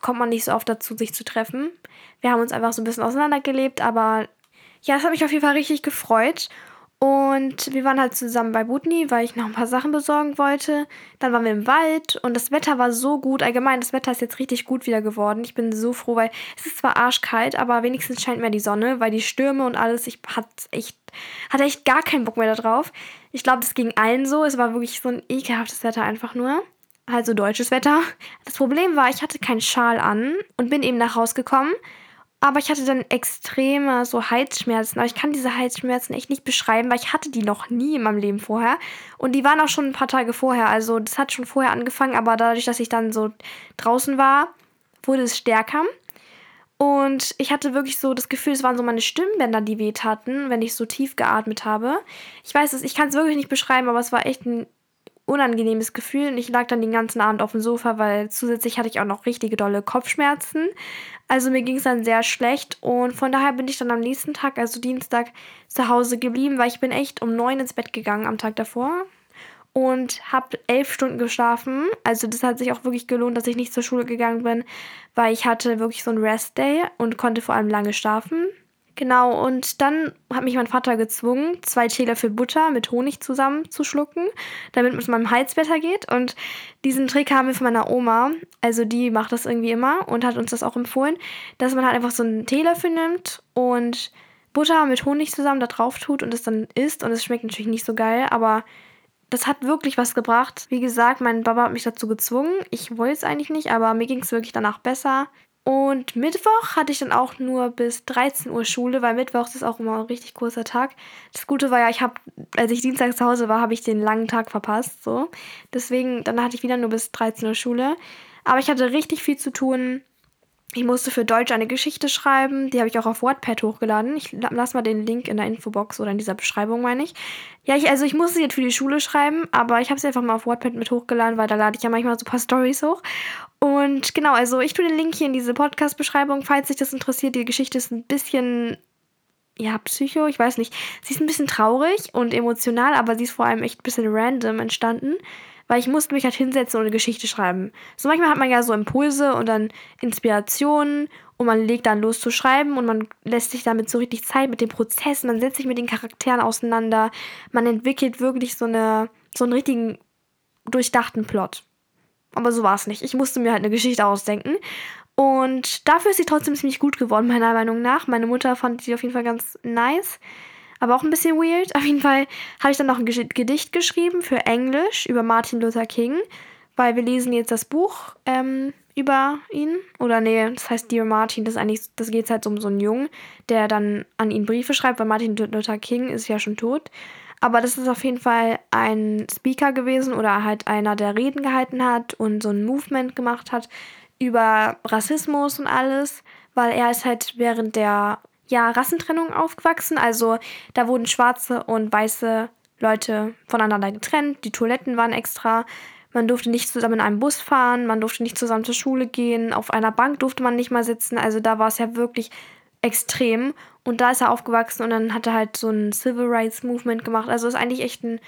kommt 0.00 0.18
man 0.18 0.28
nicht 0.28 0.44
so 0.44 0.52
oft 0.52 0.68
dazu, 0.68 0.96
sich 0.96 1.14
zu 1.14 1.24
treffen. 1.24 1.70
Wir 2.20 2.30
haben 2.30 2.40
uns 2.40 2.52
einfach 2.52 2.72
so 2.72 2.82
ein 2.82 2.84
bisschen 2.84 3.02
auseinandergelebt, 3.02 3.80
aber 3.80 4.28
ja, 4.82 4.96
es 4.96 5.04
hat 5.04 5.10
mich 5.10 5.24
auf 5.24 5.32
jeden 5.32 5.44
Fall 5.44 5.54
richtig 5.54 5.82
gefreut. 5.82 6.48
Und 7.02 7.74
wir 7.74 7.82
waren 7.82 8.00
halt 8.00 8.14
zusammen 8.14 8.52
bei 8.52 8.62
Butni, 8.62 9.10
weil 9.10 9.24
ich 9.24 9.34
noch 9.34 9.46
ein 9.46 9.54
paar 9.54 9.66
Sachen 9.66 9.90
besorgen 9.90 10.38
wollte. 10.38 10.86
Dann 11.18 11.32
waren 11.32 11.44
wir 11.44 11.50
im 11.50 11.66
Wald 11.66 12.14
und 12.22 12.32
das 12.34 12.52
Wetter 12.52 12.78
war 12.78 12.92
so 12.92 13.20
gut. 13.20 13.42
Allgemein, 13.42 13.80
das 13.80 13.92
Wetter 13.92 14.12
ist 14.12 14.20
jetzt 14.20 14.38
richtig 14.38 14.64
gut 14.64 14.86
wieder 14.86 15.02
geworden. 15.02 15.42
Ich 15.42 15.54
bin 15.54 15.72
so 15.72 15.92
froh, 15.92 16.14
weil 16.14 16.30
es 16.56 16.64
ist 16.64 16.78
zwar 16.78 16.96
arschkalt, 16.96 17.58
aber 17.58 17.82
wenigstens 17.82 18.22
scheint 18.22 18.40
mehr 18.40 18.50
die 18.50 18.60
Sonne, 18.60 19.00
weil 19.00 19.10
die 19.10 19.20
Stürme 19.20 19.66
und 19.66 19.74
alles, 19.74 20.06
ich 20.06 20.20
hatte 20.28 20.46
echt, 20.70 20.96
hatte 21.50 21.64
echt 21.64 21.84
gar 21.84 22.02
keinen 22.02 22.24
Bock 22.24 22.36
mehr 22.36 22.54
darauf. 22.54 22.92
Ich 23.32 23.42
glaube, 23.42 23.62
das 23.62 23.74
ging 23.74 23.92
allen 23.96 24.24
so. 24.24 24.44
Es 24.44 24.56
war 24.56 24.72
wirklich 24.72 25.00
so 25.00 25.08
ein 25.08 25.24
ekelhaftes 25.28 25.82
Wetter 25.82 26.04
einfach 26.04 26.36
nur. 26.36 26.62
Also 27.06 27.34
deutsches 27.34 27.72
Wetter. 27.72 28.00
Das 28.44 28.54
Problem 28.54 28.94
war, 28.94 29.10
ich 29.10 29.22
hatte 29.22 29.40
keinen 29.40 29.60
Schal 29.60 29.98
an 29.98 30.36
und 30.56 30.70
bin 30.70 30.84
eben 30.84 30.98
nach 30.98 31.16
Hause 31.16 31.34
gekommen 31.34 31.72
aber 32.42 32.58
ich 32.58 32.70
hatte 32.70 32.84
dann 32.84 33.04
extreme 33.08 34.04
so 34.04 34.30
Halsschmerzen. 34.30 34.98
Aber 34.98 35.06
ich 35.06 35.14
kann 35.14 35.32
diese 35.32 35.56
Halsschmerzen 35.56 36.12
echt 36.12 36.28
nicht 36.28 36.42
beschreiben, 36.42 36.90
weil 36.90 36.98
ich 36.98 37.12
hatte 37.12 37.30
die 37.30 37.44
noch 37.44 37.70
nie 37.70 37.94
in 37.94 38.02
meinem 38.02 38.18
Leben 38.18 38.40
vorher. 38.40 38.78
Und 39.16 39.32
die 39.32 39.44
waren 39.44 39.60
auch 39.60 39.68
schon 39.68 39.86
ein 39.86 39.92
paar 39.92 40.08
Tage 40.08 40.32
vorher. 40.32 40.68
Also 40.68 40.98
das 40.98 41.18
hat 41.18 41.30
schon 41.30 41.46
vorher 41.46 41.70
angefangen, 41.70 42.16
aber 42.16 42.36
dadurch, 42.36 42.64
dass 42.64 42.80
ich 42.80 42.88
dann 42.88 43.12
so 43.12 43.30
draußen 43.76 44.18
war, 44.18 44.48
wurde 45.04 45.22
es 45.22 45.38
stärker. 45.38 45.84
Und 46.78 47.32
ich 47.38 47.52
hatte 47.52 47.74
wirklich 47.74 47.98
so 47.98 48.12
das 48.12 48.28
Gefühl, 48.28 48.54
es 48.54 48.64
waren 48.64 48.76
so 48.76 48.82
meine 48.82 49.00
Stimmbänder, 49.00 49.60
die 49.60 49.78
weh 49.78 49.92
taten, 49.92 50.50
wenn 50.50 50.62
ich 50.62 50.74
so 50.74 50.84
tief 50.84 51.14
geatmet 51.14 51.64
habe. 51.64 52.00
Ich 52.42 52.52
weiß 52.52 52.72
es, 52.72 52.82
ich 52.82 52.96
kann 52.96 53.10
es 53.10 53.14
wirklich 53.14 53.36
nicht 53.36 53.50
beschreiben, 53.50 53.88
aber 53.88 54.00
es 54.00 54.10
war 54.10 54.26
echt 54.26 54.46
ein 54.46 54.66
unangenehmes 55.32 55.92
Gefühl 55.92 56.28
und 56.28 56.38
ich 56.38 56.48
lag 56.48 56.66
dann 56.68 56.80
den 56.80 56.92
ganzen 56.92 57.20
Abend 57.20 57.42
auf 57.42 57.52
dem 57.52 57.60
Sofa, 57.60 57.98
weil 57.98 58.30
zusätzlich 58.30 58.78
hatte 58.78 58.88
ich 58.88 59.00
auch 59.00 59.04
noch 59.04 59.26
richtige 59.26 59.56
dolle 59.56 59.82
Kopfschmerzen. 59.82 60.68
Also 61.28 61.50
mir 61.50 61.62
ging 61.62 61.76
es 61.76 61.84
dann 61.84 62.04
sehr 62.04 62.22
schlecht 62.22 62.78
und 62.80 63.12
von 63.12 63.32
daher 63.32 63.52
bin 63.52 63.68
ich 63.68 63.78
dann 63.78 63.90
am 63.90 64.00
nächsten 64.00 64.34
Tag, 64.34 64.58
also 64.58 64.80
Dienstag, 64.80 65.28
zu 65.68 65.88
Hause 65.88 66.18
geblieben, 66.18 66.58
weil 66.58 66.68
ich 66.68 66.80
bin 66.80 66.90
echt 66.90 67.22
um 67.22 67.34
neun 67.34 67.60
ins 67.60 67.72
Bett 67.72 67.92
gegangen 67.92 68.26
am 68.26 68.38
Tag 68.38 68.56
davor. 68.56 69.04
und 69.72 70.30
habe 70.30 70.58
elf 70.66 70.92
Stunden 70.92 71.18
geschlafen. 71.18 71.86
Also 72.04 72.26
das 72.26 72.42
hat 72.42 72.58
sich 72.58 72.72
auch 72.72 72.84
wirklich 72.84 73.06
gelohnt, 73.06 73.36
dass 73.36 73.46
ich 73.46 73.56
nicht 73.56 73.72
zur 73.72 73.82
Schule 73.82 74.04
gegangen 74.04 74.42
bin, 74.42 74.64
weil 75.14 75.32
ich 75.32 75.46
hatte 75.46 75.78
wirklich 75.78 76.04
so 76.04 76.10
einen 76.10 76.22
Rest-Day 76.22 76.82
und 76.98 77.16
konnte 77.16 77.40
vor 77.40 77.54
allem 77.54 77.68
lange 77.68 77.92
schlafen. 77.92 78.48
Genau, 78.94 79.42
und 79.46 79.80
dann 79.80 80.12
hat 80.32 80.44
mich 80.44 80.54
mein 80.54 80.66
Vater 80.66 80.98
gezwungen, 80.98 81.58
zwei 81.62 81.88
Teelöffel 81.88 82.28
Butter 82.28 82.70
mit 82.70 82.90
Honig 82.90 83.20
zusammen 83.20 83.70
zu 83.70 83.84
schlucken, 83.84 84.28
damit 84.72 84.92
es 84.92 85.08
meinem 85.08 85.30
Hals 85.30 85.54
besser 85.54 85.80
geht. 85.80 86.12
Und 86.12 86.36
diesen 86.84 87.08
Trick 87.08 87.30
haben 87.30 87.48
wir 87.48 87.54
von 87.54 87.64
meiner 87.64 87.90
Oma, 87.90 88.32
also 88.60 88.84
die 88.84 89.10
macht 89.10 89.32
das 89.32 89.46
irgendwie 89.46 89.70
immer 89.70 90.08
und 90.08 90.26
hat 90.26 90.36
uns 90.36 90.50
das 90.50 90.62
auch 90.62 90.76
empfohlen, 90.76 91.16
dass 91.56 91.74
man 91.74 91.86
halt 91.86 91.94
einfach 91.94 92.10
so 92.10 92.22
einen 92.22 92.44
Teelöffel 92.44 92.90
nimmt 92.90 93.42
und 93.54 94.12
Butter 94.52 94.84
mit 94.84 95.06
Honig 95.06 95.32
zusammen 95.32 95.60
da 95.60 95.66
drauf 95.66 95.98
tut 95.98 96.22
und 96.22 96.34
es 96.34 96.42
dann 96.42 96.68
isst. 96.74 97.02
Und 97.02 97.12
es 97.12 97.24
schmeckt 97.24 97.44
natürlich 97.44 97.68
nicht 97.68 97.86
so 97.86 97.94
geil, 97.94 98.26
aber 98.30 98.62
das 99.30 99.46
hat 99.46 99.62
wirklich 99.62 99.96
was 99.96 100.14
gebracht. 100.14 100.66
Wie 100.68 100.80
gesagt, 100.80 101.22
mein 101.22 101.42
Papa 101.42 101.64
hat 101.64 101.72
mich 101.72 101.82
dazu 101.82 102.06
gezwungen. 102.06 102.52
Ich 102.70 102.98
wollte 102.98 103.14
es 103.14 103.24
eigentlich 103.24 103.48
nicht, 103.48 103.72
aber 103.72 103.94
mir 103.94 104.06
ging 104.06 104.20
es 104.20 104.32
wirklich 104.32 104.52
danach 104.52 104.78
besser. 104.78 105.28
Und 105.64 106.16
Mittwoch 106.16 106.74
hatte 106.74 106.90
ich 106.90 106.98
dann 106.98 107.12
auch 107.12 107.38
nur 107.38 107.70
bis 107.70 108.04
13 108.04 108.50
Uhr 108.50 108.64
Schule, 108.64 109.00
weil 109.00 109.14
Mittwoch 109.14 109.46
ist 109.54 109.62
auch 109.62 109.78
immer 109.78 109.98
ein 109.98 110.06
richtig 110.06 110.34
kurzer 110.34 110.64
Tag. 110.64 110.90
Das 111.32 111.46
Gute 111.46 111.70
war 111.70 111.78
ja, 111.78 111.88
ich 111.88 112.00
habe, 112.00 112.14
als 112.56 112.72
ich 112.72 112.80
Dienstag 112.80 113.16
zu 113.16 113.24
Hause 113.24 113.48
war, 113.48 113.60
habe 113.60 113.72
ich 113.72 113.82
den 113.82 114.00
langen 114.00 114.26
Tag 114.26 114.50
verpasst. 114.50 115.04
So. 115.04 115.30
Deswegen, 115.72 116.24
dann 116.24 116.42
hatte 116.42 116.56
ich 116.56 116.64
wieder 116.64 116.76
nur 116.76 116.90
bis 116.90 117.12
13 117.12 117.46
Uhr 117.46 117.54
Schule. 117.54 117.96
Aber 118.42 118.58
ich 118.58 118.68
hatte 118.68 118.90
richtig 118.90 119.22
viel 119.22 119.36
zu 119.36 119.52
tun. 119.52 120.02
Ich 120.74 120.84
musste 120.84 121.10
für 121.10 121.24
Deutsch 121.24 121.52
eine 121.52 121.66
Geschichte 121.66 122.08
schreiben. 122.08 122.70
Die 122.70 122.78
habe 122.78 122.88
ich 122.88 122.98
auch 122.98 123.06
auf 123.06 123.22
WordPad 123.22 123.62
hochgeladen. 123.62 124.16
Ich 124.16 124.32
lasse 124.32 124.76
mal 124.76 124.82
den 124.82 125.04
Link 125.06 125.28
in 125.28 125.36
der 125.36 125.46
Infobox 125.46 126.00
oder 126.00 126.10
in 126.10 126.18
dieser 126.18 126.34
Beschreibung, 126.34 126.80
meine 126.80 127.04
ich. 127.04 127.14
Ja, 127.62 127.76
ich, 127.76 127.88
also 127.90 128.04
ich 128.04 128.14
musste 128.14 128.40
jetzt 128.40 128.54
für 128.54 128.62
die 128.62 128.72
Schule 128.72 128.98
schreiben, 128.98 129.44
aber 129.52 129.80
ich 129.80 129.90
habe 129.90 130.00
sie 130.00 130.06
einfach 130.06 130.22
mal 130.22 130.34
auf 130.34 130.46
WordPad 130.46 130.74
mit 130.74 130.90
hochgeladen, 130.90 131.36
weil 131.36 131.46
da 131.46 131.56
lade 131.56 131.76
ich 131.76 131.84
ja 131.84 131.90
manchmal 131.90 132.18
so 132.18 132.24
ein 132.24 132.30
paar 132.30 132.40
Stories 132.40 132.82
hoch. 132.82 133.02
Und 133.62 134.12
genau, 134.12 134.32
also 134.32 134.58
ich 134.58 134.72
tue 134.72 134.84
den 134.84 134.96
Link 134.96 135.14
hier 135.14 135.28
in 135.28 135.32
diese 135.32 135.54
Podcast-Beschreibung, 135.54 136.42
falls 136.42 136.66
sich 136.66 136.76
das 136.76 136.92
interessiert. 136.92 137.36
Die 137.36 137.44
Geschichte 137.44 137.78
ist 137.78 137.92
ein 137.92 138.02
bisschen, 138.02 138.76
ja, 139.56 139.78
psycho, 139.78 140.26
ich 140.26 140.36
weiß 140.36 140.58
nicht. 140.58 140.74
Sie 141.04 141.14
ist 141.14 141.20
ein 141.20 141.28
bisschen 141.28 141.46
traurig 141.46 142.12
und 142.12 142.34
emotional, 142.34 142.94
aber 142.94 143.14
sie 143.14 143.22
ist 143.22 143.30
vor 143.30 143.44
allem 143.44 143.62
echt 143.62 143.78
ein 143.78 143.84
bisschen 143.84 144.08
random 144.08 144.58
entstanden 144.58 145.14
weil 145.68 145.78
ich 145.78 145.86
musste 145.86 146.12
mich 146.12 146.24
halt 146.24 146.34
hinsetzen 146.34 146.78
und 146.78 146.84
eine 146.84 146.90
Geschichte 146.90 147.26
schreiben. 147.26 147.72
So 147.96 148.08
manchmal 148.08 148.28
hat 148.28 148.36
man 148.36 148.50
ja 148.50 148.62
so 148.62 148.74
Impulse 148.74 149.34
und 149.34 149.46
dann 149.46 149.72
Inspirationen 150.02 151.08
und 151.38 151.46
man 151.46 151.64
legt 151.64 151.86
dann 151.86 152.02
los 152.02 152.20
zu 152.20 152.30
schreiben 152.30 152.76
und 152.76 152.84
man 152.84 153.08
lässt 153.24 153.52
sich 153.52 153.62
damit 153.62 153.88
so 153.88 153.96
richtig 153.96 154.24
Zeit 154.24 154.50
mit 154.50 154.60
dem 154.60 154.68
Prozess, 154.68 155.22
man 155.22 155.40
setzt 155.40 155.56
sich 155.56 155.66
mit 155.66 155.78
den 155.78 155.86
Charakteren 155.86 156.40
auseinander, 156.40 157.10
man 157.52 157.66
entwickelt 157.66 158.20
wirklich 158.20 158.56
so 158.58 158.66
eine 158.66 159.08
so 159.34 159.44
einen 159.44 159.54
richtigen 159.54 159.98
durchdachten 160.70 161.24
Plot. 161.24 161.62
Aber 162.34 162.52
so 162.52 162.62
war 162.62 162.74
es 162.74 162.86
nicht. 162.86 163.02
Ich 163.02 163.14
musste 163.14 163.40
mir 163.40 163.52
halt 163.52 163.62
eine 163.62 163.70
Geschichte 163.70 164.06
ausdenken. 164.06 164.56
Und 165.14 165.86
dafür 165.88 166.10
ist 166.10 166.16
sie 166.16 166.24
trotzdem 166.24 166.54
ziemlich 166.54 166.78
gut 166.78 166.98
geworden, 166.98 167.26
meiner 167.28 167.52
Meinung 167.52 167.82
nach. 167.82 168.06
Meine 168.06 168.26
Mutter 168.26 168.56
fand 168.56 168.82
sie 168.82 168.94
auf 168.94 169.02
jeden 169.02 169.12
Fall 169.12 169.24
ganz 169.24 169.58
nice 169.62 170.18
aber 170.82 170.96
auch 170.96 171.04
ein 171.04 171.10
bisschen 171.10 171.36
weird. 171.36 171.76
Auf 171.76 171.84
jeden 171.84 172.00
Fall 172.00 172.26
habe 172.58 172.72
ich 172.72 172.76
dann 172.76 172.88
noch 172.88 172.98
ein 172.98 173.04
Gedicht 173.04 173.72
geschrieben 173.72 174.20
für 174.20 174.46
Englisch 174.46 175.06
über 175.06 175.22
Martin 175.22 175.60
Luther 175.60 175.86
King, 175.86 176.16
weil 176.74 176.96
wir 176.96 177.04
lesen 177.04 177.32
jetzt 177.32 177.52
das 177.52 177.64
Buch 177.64 178.16
ähm, 178.26 178.72
über 178.96 179.38
ihn. 179.52 179.76
Oder 180.00 180.20
nee, 180.20 180.50
das 180.50 180.68
heißt 180.68 180.90
Dear 180.90 181.04
Martin, 181.04 181.44
das 181.44 181.54
das 181.94 182.10
geht 182.10 182.28
halt 182.30 182.48
um 182.48 182.60
so 182.60 182.66
einen 182.66 182.80
Jungen, 182.80 183.08
der 183.48 183.68
dann 183.68 184.04
an 184.16 184.32
ihn 184.32 184.44
Briefe 184.44 184.74
schreibt, 184.74 184.98
weil 184.98 185.06
Martin 185.06 185.36
Luther 185.36 185.78
King 185.78 186.08
ist 186.08 186.26
ja 186.26 186.40
schon 186.40 186.56
tot. 186.56 186.90
Aber 187.42 187.60
das 187.60 187.76
ist 187.76 187.88
auf 187.88 188.04
jeden 188.04 188.20
Fall 188.20 188.60
ein 188.70 189.26
Speaker 189.34 189.72
gewesen 189.72 190.14
oder 190.14 190.44
halt 190.44 190.68
einer, 190.68 190.94
der 190.94 191.16
Reden 191.16 191.42
gehalten 191.42 191.84
hat 191.84 192.14
und 192.14 192.40
so 192.40 192.50
ein 192.50 192.64
Movement 192.64 193.16
gemacht 193.16 193.50
hat 193.50 193.68
über 194.20 194.76
Rassismus 194.84 195.58
und 195.58 195.66
alles, 195.66 196.22
weil 196.54 196.70
er 196.70 196.92
ist 196.92 197.04
halt 197.04 197.34
während 197.38 197.74
der 197.74 198.20
ja, 198.46 198.70
Rassentrennung 198.70 199.32
aufgewachsen. 199.32 199.98
Also 199.98 200.38
da 200.74 200.86
wurden 200.86 201.06
schwarze 201.06 201.64
und 201.64 201.92
weiße 201.92 202.48
Leute 202.78 203.34
voneinander 203.48 203.90
getrennt. 203.90 204.44
Die 204.44 204.52
Toiletten 204.52 204.96
waren 204.96 205.12
extra. 205.12 205.66
Man 206.12 206.28
durfte 206.28 206.48
nicht 206.48 206.68
zusammen 206.68 206.94
in 206.94 207.00
einem 207.00 207.18
Bus 207.18 207.40
fahren, 207.40 207.86
man 207.86 208.00
durfte 208.00 208.22
nicht 208.22 208.38
zusammen 208.38 208.64
zur 208.64 208.74
Schule 208.74 209.08
gehen, 209.08 209.52
auf 209.52 209.70
einer 209.70 209.90
Bank 209.90 210.20
durfte 210.20 210.44
man 210.44 210.54
nicht 210.54 210.70
mal 210.70 210.84
sitzen. 210.84 211.18
Also 211.18 211.40
da 211.40 211.58
war 211.58 211.66
es 211.66 211.78
ja 211.78 211.96
wirklich 211.96 212.30
extrem. 212.82 213.54
Und 213.84 214.00
da 214.00 214.10
ist 214.12 214.20
er 214.20 214.30
aufgewachsen 214.30 214.82
und 214.84 214.90
dann 214.90 215.14
hat 215.14 215.26
er 215.26 215.32
halt 215.32 215.56
so 215.56 215.70
ein 215.70 215.92
Civil 215.92 216.26
Rights 216.26 216.62
Movement 216.62 217.04
gemacht. 217.04 217.28
Also 217.28 217.48
ist 217.48 217.54
eigentlich 217.54 217.82
echt 217.82 218.04
ein 218.04 218.20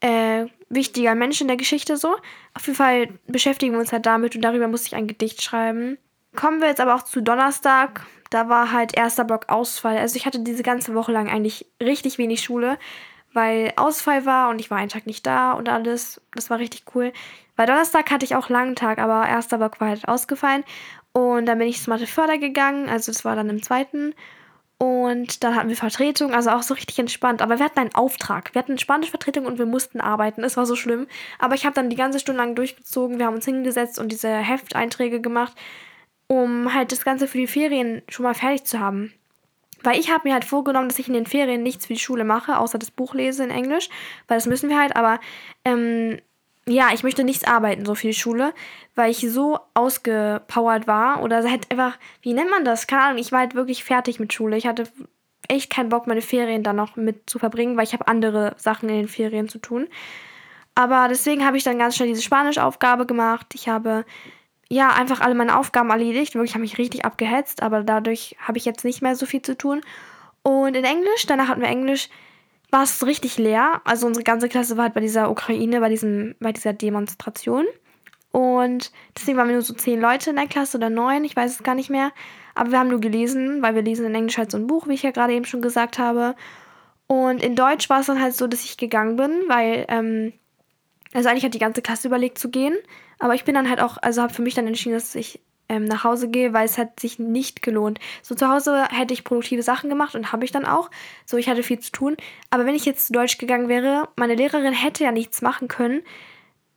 äh, 0.00 0.46
wichtiger 0.68 1.14
Mensch 1.14 1.40
in 1.40 1.48
der 1.48 1.56
Geschichte 1.56 1.96
so. 1.96 2.16
Auf 2.54 2.66
jeden 2.66 2.76
Fall 2.76 3.08
beschäftigen 3.26 3.72
wir 3.72 3.80
uns 3.80 3.92
halt 3.92 4.06
damit 4.06 4.36
und 4.36 4.42
darüber 4.42 4.68
musste 4.68 4.88
ich 4.88 4.94
ein 4.94 5.08
Gedicht 5.08 5.42
schreiben. 5.42 5.98
Kommen 6.36 6.60
wir 6.60 6.68
jetzt 6.68 6.80
aber 6.80 6.94
auch 6.94 7.02
zu 7.02 7.22
Donnerstag 7.22 8.04
da 8.30 8.48
war 8.48 8.72
halt 8.72 8.96
erster 8.96 9.24
Block 9.24 9.48
Ausfall. 9.48 9.98
Also 9.98 10.16
ich 10.16 10.26
hatte 10.26 10.40
diese 10.40 10.62
ganze 10.62 10.94
Woche 10.94 11.12
lang 11.12 11.28
eigentlich 11.28 11.66
richtig 11.80 12.18
wenig 12.18 12.42
Schule, 12.42 12.78
weil 13.32 13.72
Ausfall 13.76 14.26
war 14.26 14.48
und 14.50 14.60
ich 14.60 14.70
war 14.70 14.78
einen 14.78 14.88
Tag 14.88 15.06
nicht 15.06 15.26
da 15.26 15.52
und 15.52 15.68
alles. 15.68 16.20
Das 16.34 16.50
war 16.50 16.58
richtig 16.58 16.84
cool. 16.94 17.12
Weil 17.56 17.66
Donnerstag 17.66 18.10
hatte 18.10 18.24
ich 18.24 18.34
auch 18.36 18.48
langen 18.48 18.76
Tag, 18.76 18.98
aber 18.98 19.26
erster 19.26 19.58
Block 19.58 19.80
war 19.80 19.88
halt 19.88 20.08
ausgefallen. 20.08 20.64
Und 21.16 21.46
dann 21.46 21.58
bin 21.58 21.68
ich 21.68 21.86
Mathe 21.86 22.06
Förder 22.06 22.38
gegangen, 22.38 22.88
also 22.88 23.10
das 23.10 23.24
war 23.24 23.36
dann 23.36 23.48
im 23.48 23.62
zweiten. 23.62 24.14
Und 24.78 25.42
dann 25.42 25.54
hatten 25.54 25.70
wir 25.70 25.76
Vertretung, 25.76 26.34
also 26.34 26.50
auch 26.50 26.62
so 26.62 26.74
richtig 26.74 26.98
entspannt. 26.98 27.40
Aber 27.40 27.58
wir 27.58 27.64
hatten 27.64 27.78
einen 27.78 27.94
Auftrag. 27.94 28.54
Wir 28.54 28.58
hatten 28.58 28.76
Spanisch 28.76 29.08
Vertretung 29.08 29.46
und 29.46 29.58
wir 29.58 29.64
mussten 29.64 30.02
arbeiten. 30.02 30.44
Es 30.44 30.58
war 30.58 30.66
so 30.66 30.76
schlimm. 30.76 31.06
Aber 31.38 31.54
ich 31.54 31.64
habe 31.64 31.74
dann 31.74 31.88
die 31.88 31.96
ganze 31.96 32.20
Stunde 32.20 32.42
lang 32.42 32.54
durchgezogen. 32.54 33.18
Wir 33.18 33.26
haben 33.26 33.36
uns 33.36 33.46
hingesetzt 33.46 33.98
und 33.98 34.12
diese 34.12 34.28
Hefteinträge 34.28 35.22
gemacht 35.22 35.56
um 36.28 36.74
halt 36.74 36.92
das 36.92 37.04
Ganze 37.04 37.28
für 37.28 37.38
die 37.38 37.46
Ferien 37.46 38.02
schon 38.08 38.24
mal 38.24 38.34
fertig 38.34 38.64
zu 38.64 38.80
haben. 38.80 39.12
Weil 39.82 40.00
ich 40.00 40.10
habe 40.10 40.26
mir 40.26 40.34
halt 40.34 40.44
vorgenommen, 40.44 40.88
dass 40.88 40.98
ich 40.98 41.08
in 41.08 41.14
den 41.14 41.26
Ferien 41.26 41.62
nichts 41.62 41.86
für 41.86 41.92
die 41.92 42.00
Schule 42.00 42.24
mache, 42.24 42.58
außer 42.58 42.78
das 42.78 42.90
Buch 42.90 43.14
lese 43.14 43.44
in 43.44 43.50
Englisch, 43.50 43.88
weil 44.26 44.38
das 44.38 44.46
müssen 44.46 44.70
wir 44.70 44.78
halt, 44.78 44.96
aber 44.96 45.20
ähm, 45.64 46.18
ja, 46.68 46.88
ich 46.92 47.02
möchte 47.02 47.24
nichts 47.24 47.44
arbeiten, 47.44 47.84
so 47.84 47.94
die 47.94 48.12
Schule, 48.12 48.52
weil 48.94 49.10
ich 49.10 49.20
so 49.30 49.58
ausgepowert 49.74 50.86
war 50.86 51.22
oder 51.22 51.48
halt 51.48 51.70
einfach, 51.70 51.96
wie 52.22 52.32
nennt 52.32 52.50
man 52.50 52.64
das? 52.64 52.86
Keine 52.86 53.02
Ahnung, 53.02 53.18
ich 53.18 53.32
war 53.32 53.40
halt 53.40 53.54
wirklich 53.54 53.84
fertig 53.84 54.18
mit 54.18 54.32
Schule. 54.32 54.56
Ich 54.56 54.66
hatte 54.66 54.84
echt 55.48 55.70
keinen 55.70 55.90
Bock, 55.90 56.06
meine 56.06 56.22
Ferien 56.22 56.64
dann 56.64 56.76
noch 56.76 56.96
mit 56.96 57.30
zu 57.30 57.38
verbringen, 57.38 57.76
weil 57.76 57.84
ich 57.84 57.92
habe 57.92 58.08
andere 58.08 58.54
Sachen 58.58 58.88
in 58.88 58.96
den 58.96 59.08
Ferien 59.08 59.48
zu 59.48 59.58
tun. 59.58 59.86
Aber 60.74 61.06
deswegen 61.08 61.46
habe 61.46 61.56
ich 61.56 61.62
dann 61.62 61.78
ganz 61.78 61.96
schnell 61.96 62.08
diese 62.08 62.22
Spanisch-Aufgabe 62.22 63.06
gemacht. 63.06 63.54
Ich 63.54 63.68
habe 63.68 64.04
ja, 64.68 64.90
einfach 64.90 65.20
alle 65.20 65.34
meine 65.34 65.58
Aufgaben 65.58 65.90
erledigt. 65.90 66.34
Wirklich 66.34 66.54
habe 66.54 66.64
ich 66.64 66.78
richtig 66.78 67.04
abgehetzt, 67.04 67.62
aber 67.62 67.82
dadurch 67.82 68.36
habe 68.40 68.58
ich 68.58 68.64
jetzt 68.64 68.84
nicht 68.84 69.02
mehr 69.02 69.14
so 69.14 69.26
viel 69.26 69.42
zu 69.42 69.56
tun. 69.56 69.82
Und 70.42 70.76
in 70.76 70.84
Englisch, 70.84 71.26
danach 71.26 71.48
hatten 71.48 71.60
wir 71.60 71.68
Englisch, 71.68 72.08
war 72.70 72.82
es 72.82 73.04
richtig 73.06 73.38
leer. 73.38 73.80
Also 73.84 74.06
unsere 74.06 74.24
ganze 74.24 74.48
Klasse 74.48 74.76
war 74.76 74.84
halt 74.84 74.94
bei 74.94 75.00
dieser 75.00 75.30
Ukraine, 75.30 75.80
bei, 75.80 75.88
diesem, 75.88 76.34
bei 76.40 76.52
dieser 76.52 76.72
Demonstration. 76.72 77.64
Und 78.32 78.92
deswegen 79.16 79.38
waren 79.38 79.48
wir 79.48 79.54
nur 79.54 79.62
so 79.62 79.74
zehn 79.74 80.00
Leute 80.00 80.30
in 80.30 80.36
der 80.36 80.46
Klasse 80.46 80.76
oder 80.76 80.90
neun, 80.90 81.24
ich 81.24 81.34
weiß 81.34 81.52
es 81.52 81.62
gar 81.62 81.74
nicht 81.74 81.88
mehr. 81.88 82.12
Aber 82.54 82.70
wir 82.70 82.78
haben 82.78 82.90
nur 82.90 83.00
gelesen, 83.00 83.62
weil 83.62 83.74
wir 83.74 83.82
lesen 83.82 84.06
in 84.06 84.14
Englisch 84.14 84.38
halt 84.38 84.50
so 84.50 84.58
ein 84.58 84.66
Buch, 84.66 84.88
wie 84.88 84.94
ich 84.94 85.02
ja 85.02 85.10
gerade 85.10 85.32
eben 85.32 85.44
schon 85.44 85.62
gesagt 85.62 85.98
habe. 85.98 86.34
Und 87.06 87.42
in 87.42 87.54
Deutsch 87.54 87.88
war 87.88 88.00
es 88.00 88.06
dann 88.06 88.20
halt 88.20 88.34
so, 88.34 88.46
dass 88.46 88.64
ich 88.64 88.76
gegangen 88.76 89.16
bin, 89.16 89.44
weil, 89.48 89.86
ähm, 89.88 90.32
also 91.14 91.28
eigentlich 91.28 91.44
hat 91.44 91.54
die 91.54 91.58
ganze 91.58 91.82
Klasse 91.82 92.08
überlegt 92.08 92.38
zu 92.38 92.50
gehen. 92.50 92.74
Aber 93.18 93.34
ich 93.34 93.44
bin 93.44 93.54
dann 93.54 93.70
halt 93.70 93.80
auch, 93.80 93.96
also 94.02 94.22
habe 94.22 94.34
für 94.34 94.42
mich 94.42 94.54
dann 94.54 94.66
entschieden, 94.66 94.94
dass 94.94 95.14
ich 95.14 95.40
ähm, 95.68 95.84
nach 95.84 96.04
Hause 96.04 96.28
gehe, 96.28 96.52
weil 96.52 96.64
es 96.64 96.78
hat 96.78 97.00
sich 97.00 97.18
nicht 97.18 97.62
gelohnt. 97.62 97.98
So 98.22 98.34
zu 98.34 98.48
Hause 98.48 98.86
hätte 98.90 99.14
ich 99.14 99.24
produktive 99.24 99.62
Sachen 99.62 99.90
gemacht 99.90 100.14
und 100.14 100.32
habe 100.32 100.44
ich 100.44 100.52
dann 100.52 100.64
auch. 100.64 100.90
So, 101.24 101.36
ich 101.36 101.48
hatte 101.48 101.62
viel 101.62 101.78
zu 101.80 101.92
tun. 101.92 102.16
Aber 102.50 102.66
wenn 102.66 102.74
ich 102.74 102.84
jetzt 102.84 103.06
zu 103.06 103.12
Deutsch 103.12 103.38
gegangen 103.38 103.68
wäre, 103.68 104.08
meine 104.16 104.34
Lehrerin 104.34 104.72
hätte 104.72 105.04
ja 105.04 105.12
nichts 105.12 105.42
machen 105.42 105.68
können, 105.68 106.02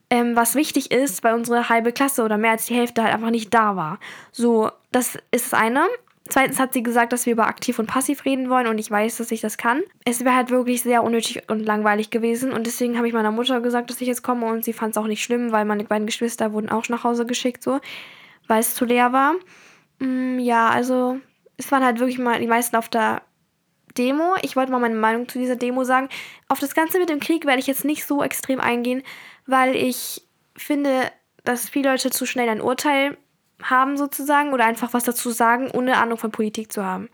ähm, 0.10 0.36
was 0.36 0.56
wichtig 0.56 0.92
ist, 0.92 1.24
weil 1.24 1.36
unsere 1.36 1.70
halbe 1.70 1.92
Klasse 1.92 2.24
oder 2.24 2.38
mehr 2.38 2.52
als 2.52 2.66
die 2.66 2.76
Hälfte 2.76 3.04
halt 3.04 3.14
einfach 3.14 3.30
nicht 3.30 3.54
da 3.54 3.76
war. 3.76 4.00
So, 4.32 4.72
das 4.92 5.16
ist 5.32 5.52
das 5.52 5.54
eine. 5.54 5.86
Zweitens 6.30 6.60
hat 6.60 6.74
sie 6.74 6.84
gesagt, 6.84 7.12
dass 7.12 7.26
wir 7.26 7.34
über 7.34 7.48
aktiv 7.48 7.80
und 7.80 7.88
passiv 7.88 8.24
reden 8.24 8.52
wollen 8.52 8.68
und 8.68 8.78
ich 8.78 8.92
weiß, 8.92 9.18
dass 9.18 9.32
ich 9.32 9.42
das 9.42 9.58
kann. 9.58 9.82
Es 10.06 10.24
wäre 10.24 10.36
halt 10.36 10.52
wirklich 10.52 10.84
sehr 10.84 11.04
unnötig 11.04 11.42
und 11.50 11.62
langweilig 11.62 12.12
gewesen 12.12 12.52
und 12.52 12.68
deswegen 12.68 12.98
habe 12.98 13.08
ich 13.08 13.14
meiner 13.14 13.32
Mutter 13.32 13.62
gesagt, 13.62 13.90
dass 13.90 14.00
ich 14.00 14.08
jetzt 14.08 14.22
komme 14.22 14.46
und 14.46 14.64
sie 14.64 14.74
fand 14.74 14.92
es 14.92 14.98
auch 14.98 15.08
nicht 15.08 15.24
schlimm, 15.24 15.52
weil 15.52 15.66
meine 15.66 15.86
beiden 15.86 16.06
Geschwister 16.06 16.54
wurden 16.54 16.70
auch 16.70 16.88
nach 16.88 17.04
Hause 17.04 17.26
geschickt, 17.26 17.64
so, 17.64 17.80
weil 18.50 18.60
es 18.60 18.76
zu 18.76 18.84
leer 18.84 19.14
war. 19.14 19.36
Mm, 20.00 20.40
ja, 20.40 20.70
also 20.70 21.20
es 21.56 21.72
waren 21.72 21.86
halt 21.86 22.00
wirklich 22.00 22.20
mal 22.20 22.40
die 22.40 22.48
meisten 22.48 22.76
auf 22.76 22.90
der 22.90 23.22
Demo. 23.98 24.36
Ich 24.42 24.56
wollte 24.56 24.72
mal 24.72 24.80
meine 24.80 24.96
Meinung 24.96 25.30
zu 25.30 25.40
dieser 25.40 25.56
Demo 25.56 25.84
sagen. 25.86 26.10
Auf 26.50 26.60
das 26.60 26.74
Ganze 26.74 27.00
mit 27.00 27.10
dem 27.10 27.20
Krieg 27.20 27.46
werde 27.46 27.60
ich 27.60 27.68
jetzt 27.68 27.86
nicht 27.86 28.06
so 28.06 28.24
extrem 28.24 28.60
eingehen, 28.60 29.04
weil 29.46 29.76
ich 29.76 30.24
finde, 30.58 31.12
dass 31.44 31.70
viele 31.70 31.92
Leute 31.92 32.10
zu 32.10 32.26
schnell 32.26 32.50
ein 32.50 32.62
Urteil 32.62 33.18
haben 33.62 33.98
sozusagen 33.98 34.54
oder 34.54 34.66
einfach 34.66 34.94
was 34.94 35.04
dazu 35.04 35.32
sagen, 35.32 35.70
ohne 35.72 35.98
Ahnung 35.98 36.18
von 36.18 36.32
Politik 36.32 36.72
zu 36.72 36.84
haben. 36.84 37.10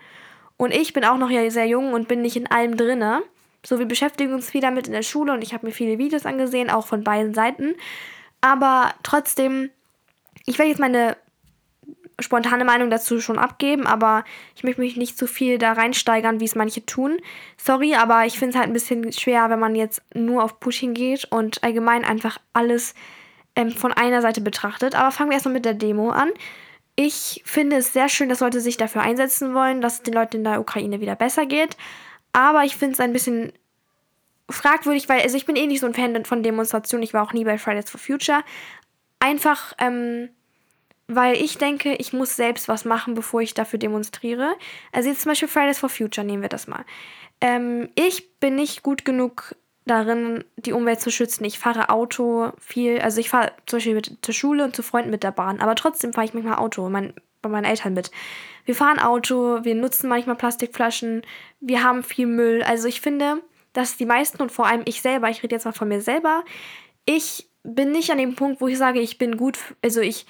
Und 0.58 0.74
ich 0.74 0.94
bin 0.94 1.04
auch 1.04 1.18
noch 1.18 1.30
ja 1.30 1.50
sehr 1.50 1.68
jung 1.68 1.94
und 1.94 2.08
bin 2.08 2.22
nicht 2.22 2.38
in 2.38 2.48
allem 2.48 2.78
drinne. 2.78 3.24
So, 3.66 3.80
wir 3.80 3.88
beschäftigen 3.88 4.34
uns 4.34 4.50
viel 4.50 4.62
damit 4.62 4.88
in 4.88 4.94
der 4.94 5.02
Schule 5.02 5.34
und 5.34 5.42
ich 5.42 5.54
habe 5.54 5.66
mir 5.66 5.74
viele 5.74 5.98
Videos 5.98 6.26
angesehen, 6.26 6.70
auch 6.70 6.86
von 6.86 7.04
beiden 7.04 7.34
Seiten. 7.34 7.76
Aber 8.42 8.94
trotzdem, 9.02 9.72
ich 10.46 10.60
werde 10.60 10.70
jetzt 10.70 10.80
meine 10.80 11.18
spontane 12.20 12.66
Meinung 12.66 12.90
dazu 12.90 13.20
schon 13.20 13.38
abgeben, 13.38 13.88
aber 13.88 14.24
ich 14.56 14.64
möchte 14.64 14.82
mich 14.82 14.96
nicht 14.96 15.18
zu 15.18 15.28
viel 15.28 15.58
da 15.58 15.74
reinsteigern, 15.74 16.40
wie 16.40 16.46
es 16.46 16.56
manche 16.56 16.86
tun. 16.86 17.18
Sorry, 17.58 17.96
aber 17.96 18.26
ich 18.26 18.40
finde 18.40 18.52
es 18.52 18.56
halt 18.58 18.70
ein 18.70 18.74
bisschen 18.74 19.12
schwer, 19.12 19.50
wenn 19.50 19.60
man 19.60 19.76
jetzt 19.76 20.02
nur 20.14 20.44
auf 20.44 20.60
Putin 20.60 20.94
geht 20.94 21.26
und 21.26 21.64
allgemein 21.64 22.06
einfach 22.06 22.40
alles 22.54 22.94
ähm, 23.56 23.72
von 23.72 23.92
einer 23.92 24.22
Seite 24.22 24.42
betrachtet. 24.42 24.96
Aber 24.96 25.12
fangen 25.12 25.30
wir 25.30 25.36
erstmal 25.36 25.54
mit 25.54 25.66
der 25.66 25.74
Demo 25.74 26.10
an. 26.10 26.30
Ich 26.96 27.42
finde 27.46 27.78
es 27.78 27.92
sehr 27.92 28.08
schön, 28.08 28.30
dass 28.30 28.40
Leute 28.40 28.62
sich 28.62 28.78
dafür 28.78 29.02
einsetzen 29.02 29.54
wollen, 29.54 29.82
dass 29.82 29.96
es 29.96 30.04
den 30.04 30.14
Leuten 30.14 30.38
in 30.38 30.44
der 30.46 30.62
Ukraine 30.62 31.02
wieder 31.02 31.16
besser 31.16 31.46
geht. 31.46 31.76
Aber 32.32 32.64
ich 32.64 32.78
finde 32.78 32.94
es 32.94 33.00
ein 33.00 33.14
bisschen 33.14 33.52
fragwürdig, 34.50 35.10
weil 35.10 35.22
also 35.22 35.36
ich 35.36 35.46
bin 35.46 35.56
eh 35.56 35.68
nicht 35.68 35.82
so 35.82 35.88
ein 35.88 35.94
Fan 35.94 36.24
von 36.26 36.44
Demonstrationen. 36.44 37.04
Ich 37.04 37.14
war 37.14 37.24
auch 37.24 37.34
nie 37.34 37.44
bei 37.44 37.58
Fridays 37.58 37.90
for 37.90 38.00
Future. 38.00 38.44
Einfach, 39.20 39.74
ähm, 39.80 40.30
weil 41.08 41.36
ich 41.36 41.58
denke, 41.58 41.96
ich 41.96 42.14
muss 42.14 42.36
selbst 42.36 42.68
was 42.68 42.86
machen, 42.86 43.14
bevor 43.14 43.42
ich 43.42 43.54
dafür 43.54 43.80
demonstriere. 43.80 44.56
Also 44.92 45.10
jetzt 45.10 45.22
zum 45.22 45.32
Beispiel 45.32 45.48
Fridays 45.48 45.80
for 45.80 45.90
Future, 45.90 46.26
nehmen 46.26 46.42
wir 46.42 46.50
das 46.50 46.68
mal. 46.68 46.86
Ähm, 47.42 47.90
ich 47.96 48.40
bin 48.40 48.56
nicht 48.56 48.84
gut 48.84 49.06
genug 49.06 49.56
darin, 49.86 50.44
die 50.58 50.74
Umwelt 50.74 51.00
zu 51.00 51.12
schützen. 51.12 51.46
Ich 51.46 51.60
fahre 51.60 51.90
Auto 51.90 52.52
viel, 52.60 53.00
also 53.00 53.20
ich 53.20 53.30
fahre 53.30 53.52
zum 53.68 53.78
Beispiel 53.78 53.96
mit, 53.96 54.18
zur 54.22 54.34
Schule 54.34 54.64
und 54.64 54.76
zu 54.76 54.82
Freunden 54.82 55.12
mit 55.12 55.24
der 55.24 55.32
Bahn, 55.32 55.62
aber 55.62 55.76
trotzdem 55.76 56.12
fahre 56.12 56.26
ich 56.26 56.34
manchmal 56.34 56.58
Auto 56.58 56.90
mein, 56.90 57.14
bei 57.42 57.50
meinen 57.50 57.66
Eltern 57.66 57.94
mit. 57.94 58.10
Wir 58.66 58.74
fahren 58.74 58.98
Auto, 58.98 59.64
wir 59.64 59.76
nutzen 59.76 60.10
manchmal 60.10 60.36
Plastikflaschen, 60.36 61.22
wir 61.60 61.84
haben 61.84 62.04
viel 62.04 62.26
Müll. 62.26 62.64
Also 62.64 62.88
ich 62.88 63.00
finde, 63.00 63.44
dass 63.74 63.96
die 63.96 64.08
meisten 64.08 64.42
und 64.42 64.52
vor 64.52 64.66
allem 64.66 64.82
ich 64.86 65.02
selber, 65.04 65.30
ich 65.30 65.44
rede 65.44 65.54
jetzt 65.54 65.66
mal 65.66 65.72
von 65.72 65.88
mir 65.88 66.02
selber, 66.02 66.44
ich 67.06 67.48
bin 67.64 67.92
nicht 67.92 68.10
an 68.12 68.18
dem 68.18 68.36
Punkt, 68.36 68.62
wo 68.62 68.68
ich 68.68 68.78
sage, 68.80 69.00
ich 69.00 69.20
bin 69.20 69.38
gut, 69.38 69.60
also 69.84 70.02
ich 70.02 70.26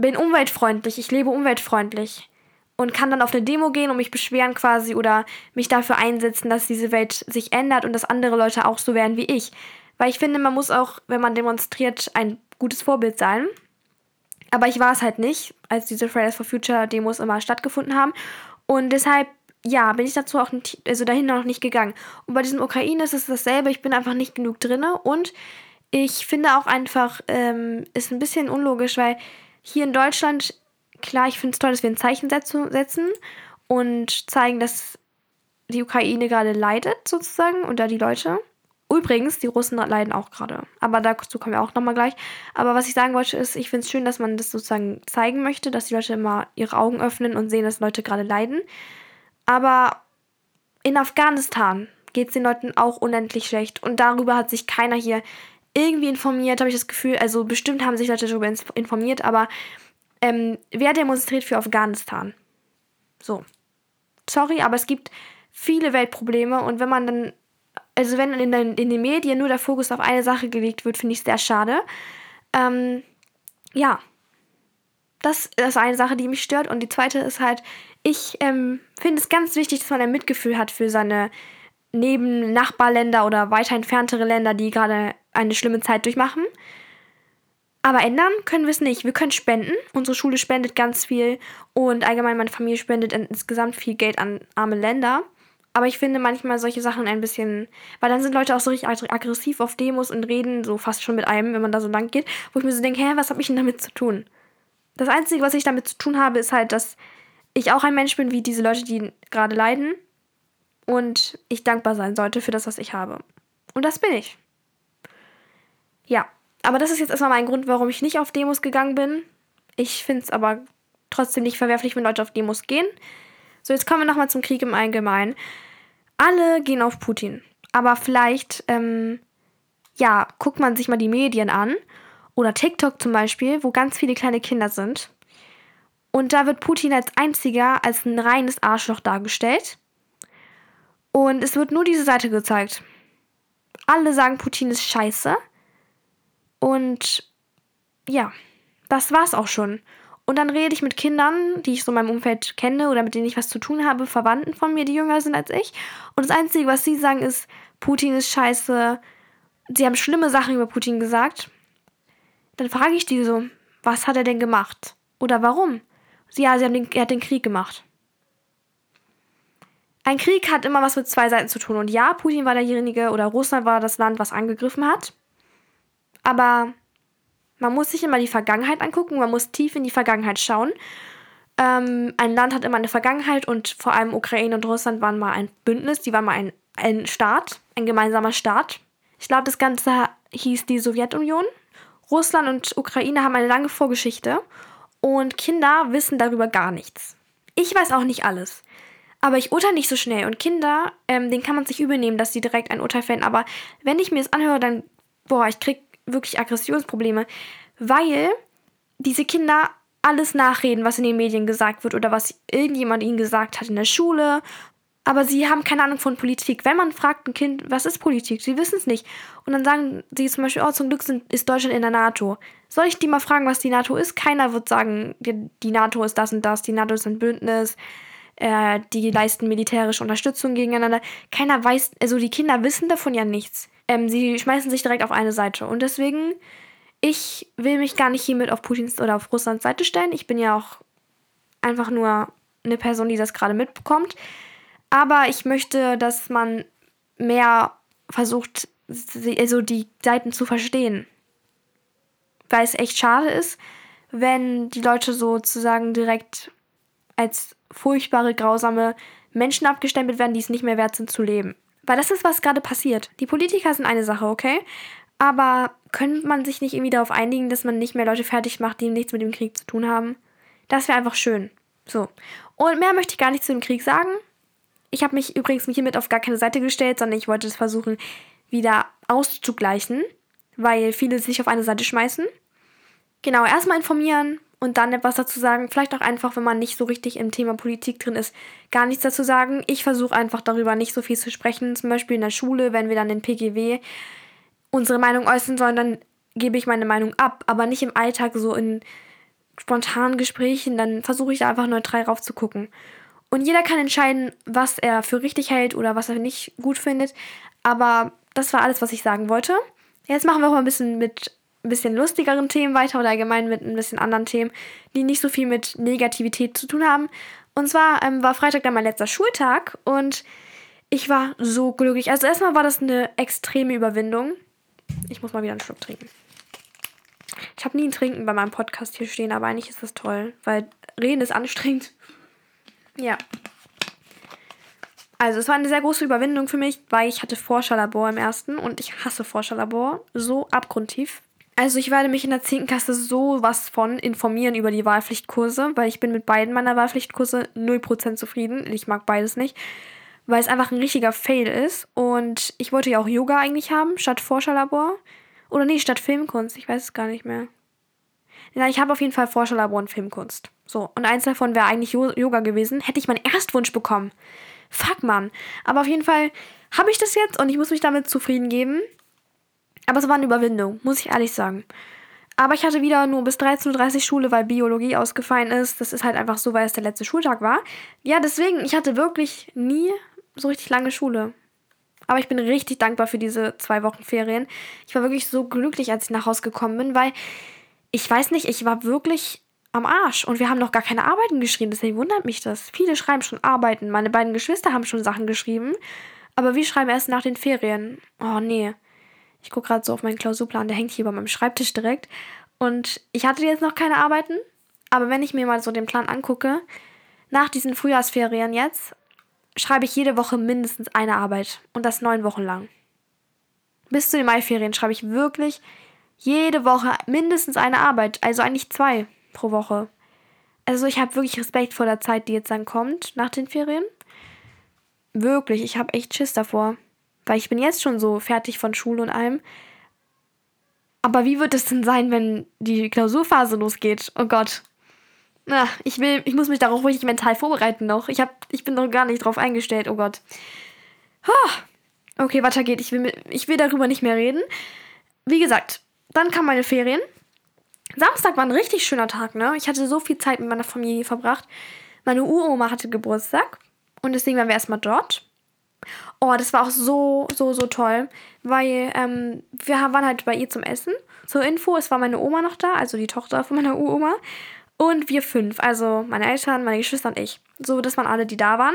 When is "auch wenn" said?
10.70-11.20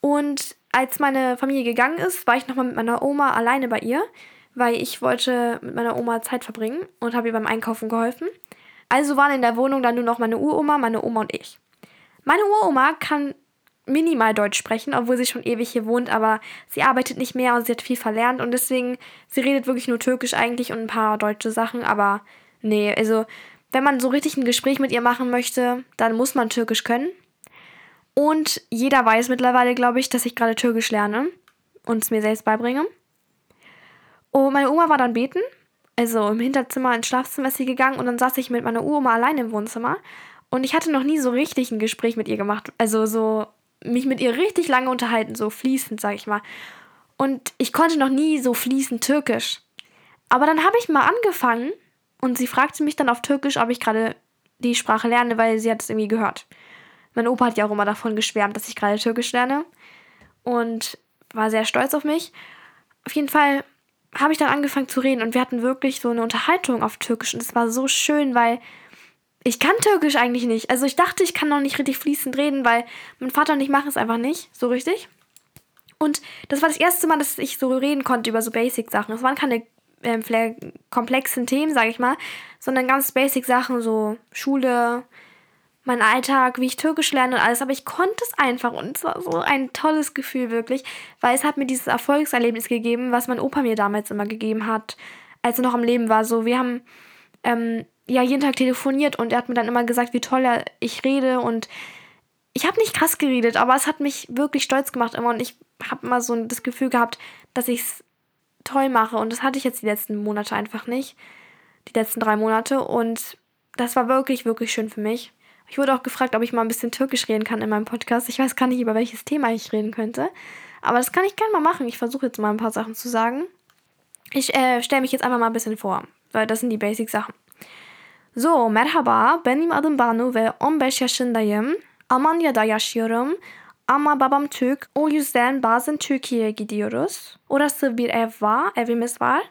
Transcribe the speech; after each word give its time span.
Und 0.00 0.56
als 0.72 0.98
meine 0.98 1.36
Familie 1.36 1.64
gegangen 1.64 1.98
ist, 1.98 2.26
war 2.26 2.36
ich 2.36 2.48
nochmal 2.48 2.66
mit 2.66 2.76
meiner 2.76 3.02
Oma 3.02 3.32
alleine 3.32 3.68
bei 3.68 3.78
ihr 3.78 4.02
weil 4.56 4.74
ich 4.74 5.02
wollte 5.02 5.60
mit 5.62 5.74
meiner 5.74 5.96
Oma 5.96 6.22
Zeit 6.22 6.42
verbringen 6.42 6.80
und 6.98 7.14
habe 7.14 7.28
ihr 7.28 7.32
beim 7.32 7.46
Einkaufen 7.46 7.88
geholfen. 7.88 8.26
Also 8.88 9.16
waren 9.16 9.34
in 9.34 9.42
der 9.42 9.56
Wohnung 9.56 9.82
dann 9.82 9.94
nur 9.94 10.04
noch 10.04 10.18
meine 10.18 10.38
Uroma, 10.38 10.78
meine 10.78 11.04
Oma 11.04 11.20
und 11.20 11.34
ich. 11.34 11.60
Meine 12.24 12.42
Uroma 12.44 12.94
kann 12.94 13.34
minimal 13.86 14.34
Deutsch 14.34 14.58
sprechen, 14.58 14.94
obwohl 14.94 15.16
sie 15.16 15.26
schon 15.26 15.44
ewig 15.44 15.70
hier 15.70 15.86
wohnt, 15.86 16.12
aber 16.12 16.40
sie 16.68 16.82
arbeitet 16.82 17.18
nicht 17.18 17.34
mehr 17.34 17.54
und 17.54 17.66
sie 17.66 17.72
hat 17.72 17.82
viel 17.82 17.96
verlernt 17.96 18.40
und 18.40 18.50
deswegen, 18.50 18.98
sie 19.28 19.40
redet 19.40 19.66
wirklich 19.66 19.88
nur 19.88 19.98
Türkisch 19.98 20.34
eigentlich 20.34 20.72
und 20.72 20.80
ein 20.80 20.86
paar 20.88 21.18
deutsche 21.18 21.50
Sachen, 21.50 21.84
aber 21.84 22.20
nee, 22.62 22.92
also 22.94 23.24
wenn 23.72 23.84
man 23.84 24.00
so 24.00 24.08
richtig 24.08 24.36
ein 24.36 24.44
Gespräch 24.44 24.78
mit 24.78 24.92
ihr 24.92 25.00
machen 25.00 25.30
möchte, 25.30 25.84
dann 25.96 26.16
muss 26.16 26.34
man 26.34 26.50
Türkisch 26.50 26.84
können. 26.84 27.08
Und 28.14 28.62
jeder 28.70 29.04
weiß 29.04 29.28
mittlerweile, 29.28 29.74
glaube 29.74 30.00
ich, 30.00 30.08
dass 30.08 30.24
ich 30.24 30.34
gerade 30.34 30.54
Türkisch 30.54 30.90
lerne 30.90 31.28
und 31.84 32.02
es 32.02 32.10
mir 32.10 32.22
selbst 32.22 32.44
beibringe. 32.44 32.86
Und 34.30 34.52
meine 34.52 34.70
Oma 34.70 34.88
war 34.88 34.98
dann 34.98 35.12
beten. 35.12 35.40
Also 35.96 36.28
im 36.28 36.40
Hinterzimmer 36.40 36.94
ins 36.94 37.06
Schlafzimmer 37.06 37.48
ist 37.48 37.56
sie 37.56 37.66
gegangen 37.66 37.98
und 37.98 38.06
dann 38.06 38.18
saß 38.18 38.36
ich 38.38 38.50
mit 38.50 38.64
meiner 38.64 38.84
Uroma 38.84 39.14
allein 39.14 39.38
im 39.38 39.50
Wohnzimmer. 39.50 39.96
Und 40.50 40.64
ich 40.64 40.74
hatte 40.74 40.92
noch 40.92 41.02
nie 41.02 41.18
so 41.18 41.30
richtig 41.30 41.70
ein 41.70 41.78
Gespräch 41.78 42.16
mit 42.16 42.28
ihr 42.28 42.36
gemacht. 42.36 42.72
Also 42.78 43.06
so 43.06 43.46
mich 43.84 44.06
mit 44.06 44.20
ihr 44.20 44.36
richtig 44.36 44.68
lange 44.68 44.90
unterhalten, 44.90 45.34
so 45.34 45.50
fließend, 45.50 46.00
sag 46.00 46.14
ich 46.14 46.26
mal. 46.26 46.42
Und 47.16 47.52
ich 47.58 47.72
konnte 47.72 47.98
noch 47.98 48.08
nie 48.08 48.40
so 48.40 48.54
fließend 48.54 49.02
Türkisch. 49.02 49.60
Aber 50.28 50.46
dann 50.46 50.64
habe 50.64 50.76
ich 50.80 50.88
mal 50.88 51.08
angefangen 51.08 51.72
und 52.20 52.36
sie 52.36 52.46
fragte 52.46 52.82
mich 52.82 52.96
dann 52.96 53.08
auf 53.08 53.22
Türkisch, 53.22 53.56
ob 53.56 53.70
ich 53.70 53.80
gerade 53.80 54.16
die 54.58 54.74
Sprache 54.74 55.08
lerne, 55.08 55.38
weil 55.38 55.58
sie 55.58 55.70
hat 55.70 55.82
es 55.82 55.90
irgendwie 55.90 56.08
gehört. 56.08 56.46
Mein 57.14 57.28
Opa 57.28 57.46
hat 57.46 57.56
ja 57.56 57.66
auch 57.66 57.70
immer 57.70 57.84
davon 57.84 58.16
geschwärmt, 58.16 58.56
dass 58.56 58.68
ich 58.68 58.76
gerade 58.76 58.98
Türkisch 58.98 59.32
lerne. 59.32 59.64
Und 60.42 60.98
war 61.32 61.50
sehr 61.50 61.64
stolz 61.64 61.94
auf 61.94 62.04
mich. 62.04 62.32
Auf 63.04 63.12
jeden 63.12 63.28
Fall 63.28 63.64
habe 64.14 64.32
ich 64.32 64.38
dann 64.38 64.48
angefangen 64.48 64.88
zu 64.88 65.00
reden 65.00 65.22
und 65.22 65.34
wir 65.34 65.40
hatten 65.40 65.62
wirklich 65.62 66.00
so 66.00 66.10
eine 66.10 66.22
Unterhaltung 66.22 66.82
auf 66.82 66.96
Türkisch 66.96 67.34
und 67.34 67.42
es 67.42 67.54
war 67.54 67.68
so 67.68 67.86
schön, 67.88 68.34
weil 68.34 68.60
ich 69.46 69.60
kann 69.60 69.76
Türkisch 69.80 70.16
eigentlich 70.16 70.44
nicht. 70.46 70.70
Also 70.70 70.86
ich 70.86 70.96
dachte, 70.96 71.22
ich 71.22 71.32
kann 71.32 71.48
noch 71.48 71.60
nicht 71.60 71.78
richtig 71.78 71.98
fließend 71.98 72.36
reden, 72.36 72.64
weil 72.64 72.84
mein 73.20 73.30
Vater 73.30 73.52
und 73.52 73.60
ich 73.60 73.68
machen 73.68 73.86
es 73.86 73.96
einfach 73.96 74.16
nicht 74.16 74.50
so 74.52 74.66
richtig. 74.66 75.08
Und 75.98 76.20
das 76.48 76.62
war 76.62 76.68
das 76.68 76.78
erste 76.78 77.06
Mal, 77.06 77.16
dass 77.16 77.38
ich 77.38 77.56
so 77.56 77.72
reden 77.76 78.02
konnte 78.02 78.30
über 78.30 78.42
so 78.42 78.50
Basic-Sachen. 78.50 79.14
Es 79.14 79.22
waren 79.22 79.36
keine 79.36 79.62
äh, 80.02 80.54
komplexen 80.90 81.46
Themen, 81.46 81.72
sage 81.72 81.90
ich 81.90 82.00
mal, 82.00 82.16
sondern 82.58 82.88
ganz 82.88 83.12
Basic-Sachen, 83.12 83.82
so 83.82 84.18
Schule, 84.32 85.04
mein 85.84 86.02
Alltag, 86.02 86.58
wie 86.58 86.66
ich 86.66 86.74
Türkisch 86.74 87.12
lerne 87.12 87.36
und 87.36 87.42
alles. 87.42 87.62
Aber 87.62 87.70
ich 87.70 87.84
konnte 87.84 88.24
es 88.24 88.36
einfach 88.36 88.72
und 88.72 88.96
es 88.96 89.04
war 89.04 89.22
so 89.22 89.38
ein 89.38 89.72
tolles 89.72 90.12
Gefühl 90.12 90.50
wirklich, 90.50 90.82
weil 91.20 91.36
es 91.36 91.44
hat 91.44 91.56
mir 91.56 91.66
dieses 91.66 91.86
Erfolgserlebnis 91.86 92.66
gegeben, 92.66 93.12
was 93.12 93.28
mein 93.28 93.38
Opa 93.38 93.62
mir 93.62 93.76
damals 93.76 94.10
immer 94.10 94.26
gegeben 94.26 94.66
hat, 94.66 94.96
als 95.42 95.60
er 95.60 95.62
noch 95.62 95.74
am 95.74 95.84
Leben 95.84 96.08
war. 96.08 96.24
So, 96.24 96.44
wir 96.44 96.58
haben 96.58 96.82
ähm, 97.44 97.86
ja 98.06 98.22
jeden 98.22 98.40
Tag 98.40 98.56
telefoniert 98.56 99.16
und 99.16 99.32
er 99.32 99.38
hat 99.38 99.48
mir 99.48 99.54
dann 99.54 99.68
immer 99.68 99.84
gesagt, 99.84 100.12
wie 100.12 100.20
toll 100.20 100.44
er, 100.44 100.64
ich 100.80 101.04
rede 101.04 101.40
und 101.40 101.68
ich 102.52 102.66
habe 102.66 102.78
nicht 102.78 102.94
krass 102.94 103.18
geredet, 103.18 103.56
aber 103.56 103.74
es 103.74 103.86
hat 103.86 104.00
mich 104.00 104.28
wirklich 104.30 104.62
stolz 104.62 104.92
gemacht 104.92 105.14
immer 105.14 105.30
und 105.30 105.40
ich 105.40 105.56
habe 105.90 106.06
immer 106.06 106.20
so 106.20 106.44
das 106.44 106.62
Gefühl 106.62 106.88
gehabt, 106.88 107.18
dass 107.52 107.68
ich 107.68 107.80
es 107.80 108.04
toll 108.64 108.88
mache 108.88 109.16
und 109.16 109.32
das 109.32 109.42
hatte 109.42 109.58
ich 109.58 109.64
jetzt 109.64 109.82
die 109.82 109.86
letzten 109.86 110.16
Monate 110.16 110.54
einfach 110.54 110.86
nicht, 110.86 111.16
die 111.88 111.98
letzten 111.98 112.20
drei 112.20 112.36
Monate 112.36 112.80
und 112.80 113.36
das 113.76 113.96
war 113.96 114.08
wirklich, 114.08 114.44
wirklich 114.44 114.72
schön 114.72 114.88
für 114.88 115.00
mich. 115.00 115.32
Ich 115.68 115.78
wurde 115.78 115.94
auch 115.94 116.02
gefragt, 116.02 116.34
ob 116.34 116.42
ich 116.42 116.52
mal 116.52 116.62
ein 116.62 116.68
bisschen 116.68 116.92
Türkisch 116.92 117.28
reden 117.28 117.44
kann 117.44 117.60
in 117.60 117.68
meinem 117.68 117.84
Podcast. 117.84 118.28
Ich 118.28 118.38
weiß 118.38 118.56
gar 118.56 118.68
nicht, 118.68 118.80
über 118.80 118.94
welches 118.94 119.24
Thema 119.24 119.52
ich 119.52 119.72
reden 119.72 119.90
könnte. 119.90 120.30
Aber 120.80 120.98
das 120.98 121.10
kann 121.10 121.24
ich 121.24 121.34
gerne 121.34 121.52
mal 121.52 121.60
machen. 121.60 121.88
Ich 121.88 121.98
versuche 121.98 122.26
jetzt 122.26 122.38
mal 122.38 122.50
ein 122.50 122.56
paar 122.56 122.70
Sachen 122.70 122.94
zu 122.94 123.08
sagen. 123.08 123.44
Ich 124.32 124.54
äh, 124.54 124.82
stelle 124.82 125.02
mich 125.02 125.12
jetzt 125.12 125.24
einfach 125.24 125.38
mal 125.38 125.46
ein 125.46 125.52
bisschen 125.52 125.76
vor, 125.76 126.04
weil 126.32 126.46
das 126.46 126.60
sind 126.60 126.70
die 126.70 126.78
Basic-Sachen. 126.78 127.34
So, 128.38 128.70
merhaba, 128.70 129.42
benim 129.46 129.72
adım 129.72 129.98
Banu 129.98 130.34
ve 130.34 130.52
15 130.60 131.00
yaşındayım. 131.00 131.76
Almanya'da 132.10 132.64
yaşıyorum. 132.64 133.36
Ama 133.88 134.20
babam 134.20 134.46
Türk. 134.46 134.88
O 134.94 135.08
yüzden 135.08 135.62
bazen 135.62 135.96
Türkiye'ye 135.96 136.50
gidiyoruz. 136.50 137.36
Orası 137.48 137.98
bir 137.98 138.10
ev 138.10 138.28
var, 138.40 138.72
evimiz 138.76 139.20
var. 139.20 139.42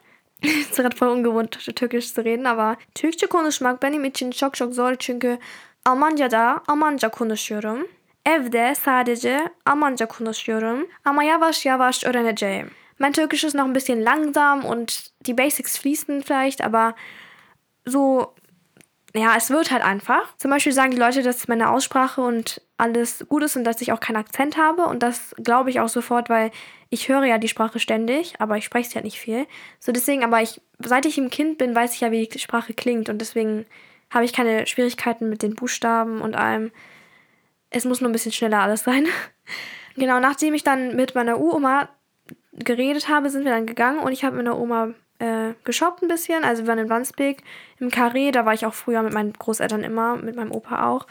es 0.43 0.77
gerade 0.77 0.95
voll 1.01 1.17
ungewohnt, 1.17 1.75
Türkisch 1.75 2.13
zu 2.13 2.25
reden, 2.25 2.43
aber 2.43 2.75
Türkçe 2.95 3.27
konuşmak 3.27 3.83
benim 3.83 4.05
için 4.05 4.31
çok 4.31 4.53
çok 4.53 4.73
zor 4.73 4.95
çünkü 4.95 5.37
Almanca'da 5.85 6.61
Almanca 6.67 7.09
konuşuyorum. 7.09 7.87
Evde 8.25 8.75
sadece 8.75 9.49
Almanca 9.65 10.05
konuşuyorum. 10.05 10.87
Ama 11.05 11.23
yavaş 11.23 11.65
yavaş 11.65 12.05
öğreneceğim. 12.05 12.69
Mein 12.99 13.11
Türkisch 13.11 13.45
ist 13.45 13.55
noch 13.55 13.65
ein 13.65 13.75
bisschen 13.75 14.05
langsam 14.05 14.65
und 14.65 14.89
die 15.25 15.37
Basics 15.37 15.79
fließen 15.79 16.21
vielleicht, 16.21 16.61
aber 16.61 16.93
so 17.87 18.33
ja, 19.15 19.35
es 19.37 19.49
wird 19.49 19.71
halt 19.71 19.83
einfach. 19.83 20.35
Zum 20.37 20.51
Beispiel 20.51 20.73
sagen 20.73 20.91
die 20.91 20.97
Leute, 20.97 21.23
dass 21.23 21.47
meine 21.47 21.69
Aussprache 21.69 22.21
und 22.21 22.61
alles 22.77 23.25
gut 23.29 23.43
ist 23.43 23.55
und 23.55 23.63
dass 23.63 23.81
ich 23.81 23.93
auch 23.93 24.01
keinen 24.01 24.17
Akzent 24.17 24.57
habe. 24.57 24.85
Und 24.85 25.03
das 25.03 25.33
glaube 25.41 25.69
ich 25.69 25.79
auch 25.79 25.87
sofort, 25.87 26.29
weil 26.29 26.51
ich 26.89 27.07
höre 27.07 27.23
ja 27.23 27.37
die 27.37 27.47
Sprache 27.47 27.79
ständig, 27.79 28.33
aber 28.39 28.57
ich 28.57 28.65
spreche 28.65 28.89
sie 28.89 28.95
halt 28.95 29.05
nicht 29.05 29.19
viel. 29.19 29.47
So 29.79 29.93
deswegen, 29.93 30.23
aber 30.23 30.41
ich, 30.41 30.61
seit 30.79 31.05
ich 31.05 31.17
ein 31.17 31.29
Kind 31.29 31.57
bin, 31.57 31.73
weiß 31.73 31.93
ich 31.93 32.01
ja, 32.01 32.11
wie 32.11 32.27
die 32.27 32.39
Sprache 32.39 32.73
klingt. 32.73 33.07
Und 33.07 33.19
deswegen 33.19 33.65
habe 34.09 34.25
ich 34.25 34.33
keine 34.33 34.67
Schwierigkeiten 34.67 35.29
mit 35.29 35.41
den 35.43 35.55
Buchstaben 35.55 36.21
und 36.21 36.35
allem. 36.35 36.71
Es 37.69 37.85
muss 37.85 38.01
nur 38.01 38.09
ein 38.09 38.13
bisschen 38.13 38.33
schneller 38.33 38.59
alles 38.59 38.83
sein. 38.83 39.07
genau, 39.95 40.19
nachdem 40.19 40.53
ich 40.53 40.63
dann 40.63 40.95
mit 40.95 41.15
meiner 41.15 41.39
Uroma 41.39 41.87
geredet 42.51 43.07
habe, 43.07 43.29
sind 43.29 43.45
wir 43.45 43.51
dann 43.51 43.65
gegangen 43.65 43.99
und 43.99 44.11
ich 44.11 44.23
habe 44.23 44.35
mit 44.35 44.45
meiner 44.45 44.59
Oma 44.59 44.93
äh, 45.19 45.53
geshoppt 45.63 46.01
ein 46.01 46.07
bisschen. 46.07 46.43
Also 46.43 46.63
wir 46.63 46.67
waren 46.67 46.79
in 46.79 46.89
Wandsbek 46.89 47.43
im 47.79 47.89
Carré, 47.89 48.31
da 48.31 48.45
war 48.45 48.53
ich 48.53 48.65
auch 48.65 48.73
früher 48.73 49.01
mit 49.01 49.13
meinen 49.13 49.33
Großeltern 49.33 49.83
immer, 49.83 50.15
mit 50.15 50.35
meinem 50.35 50.51
Opa 50.51 50.87
auch. 50.87 51.07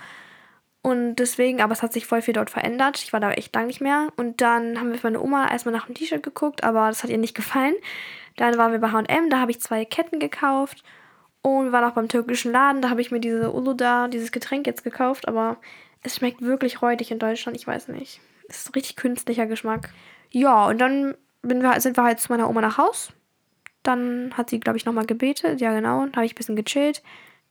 Und 0.83 1.17
deswegen, 1.17 1.63
aber 1.63 1.73
es 1.73 1.83
hat 1.83 1.95
sich 1.95 2.07
voll 2.07 2.21
viel 2.21 2.35
dort 2.35 2.51
verändert. 2.51 3.03
Ich 3.03 3.15
war 3.15 3.21
da 3.21 3.31
echt 3.33 3.55
lang 3.55 3.67
nicht 3.69 3.81
mehr. 3.81 4.09
Und 4.17 4.43
dann 4.43 4.79
haben 4.79 4.91
wir 4.91 4.99
für 4.99 5.07
meine 5.07 5.23
Oma 5.23 5.51
erstmal 5.51 5.73
nach 5.73 5.87
dem 5.87 5.95
T-Shirt 5.95 6.23
geguckt, 6.23 6.63
aber 6.63 6.89
das 6.89 7.03
hat 7.03 7.11
ihr 7.11 7.17
nicht 7.17 7.35
gefallen. 7.35 7.75
Dann 8.37 8.59
waren 8.59 8.73
wir 8.73 8.81
bei 8.81 8.91
HM, 8.91 9.31
da 9.31 9.41
habe 9.41 9.51
ich 9.51 9.61
zwei 9.61 9.87
Ketten 9.87 10.19
gekauft. 10.19 10.83
Und 11.41 11.67
wir 11.67 11.73
waren 11.73 11.85
auch 11.85 11.95
beim 11.95 12.09
türkischen 12.09 12.53
Laden, 12.53 12.83
da 12.83 12.91
habe 12.91 13.01
ich 13.01 13.11
mir 13.11 13.21
diese 13.21 13.53
Uluda, 13.53 14.09
dieses 14.09 14.33
Getränk 14.33 14.67
jetzt 14.67 14.83
gekauft, 14.83 15.29
aber 15.29 15.59
es 16.03 16.17
schmeckt 16.17 16.41
wirklich 16.41 16.81
räudig 16.81 17.11
in 17.11 17.19
Deutschland, 17.19 17.57
ich 17.57 17.67
weiß 17.67 17.89
nicht. 17.89 18.21
Es 18.49 18.63
ist 18.63 18.75
richtig 18.75 18.97
künstlicher 18.97 19.47
Geschmack. 19.47 19.91
Ja, 20.31 20.67
und 20.67 20.79
dann 20.79 21.15
sind 21.43 21.63
wir 21.63 22.03
halt 22.03 22.21
zu 22.21 22.33
meiner 22.33 22.49
Oma 22.49 22.63
nach 22.63 22.79
Haus. 22.79 23.13
Dann 23.85 24.33
hat 24.37 24.51
sie, 24.51 24.59
glaube 24.59 24.77
ich, 24.77 24.85
nochmal 24.85 25.07
gebetet. 25.07 25.61
Ja, 25.61 25.73
genau. 25.73 26.01
Dann 26.01 26.17
habe 26.17 26.27
ich 26.27 26.33
ein 26.33 26.37
bisschen 26.37 26.57
gechillt, 26.57 27.03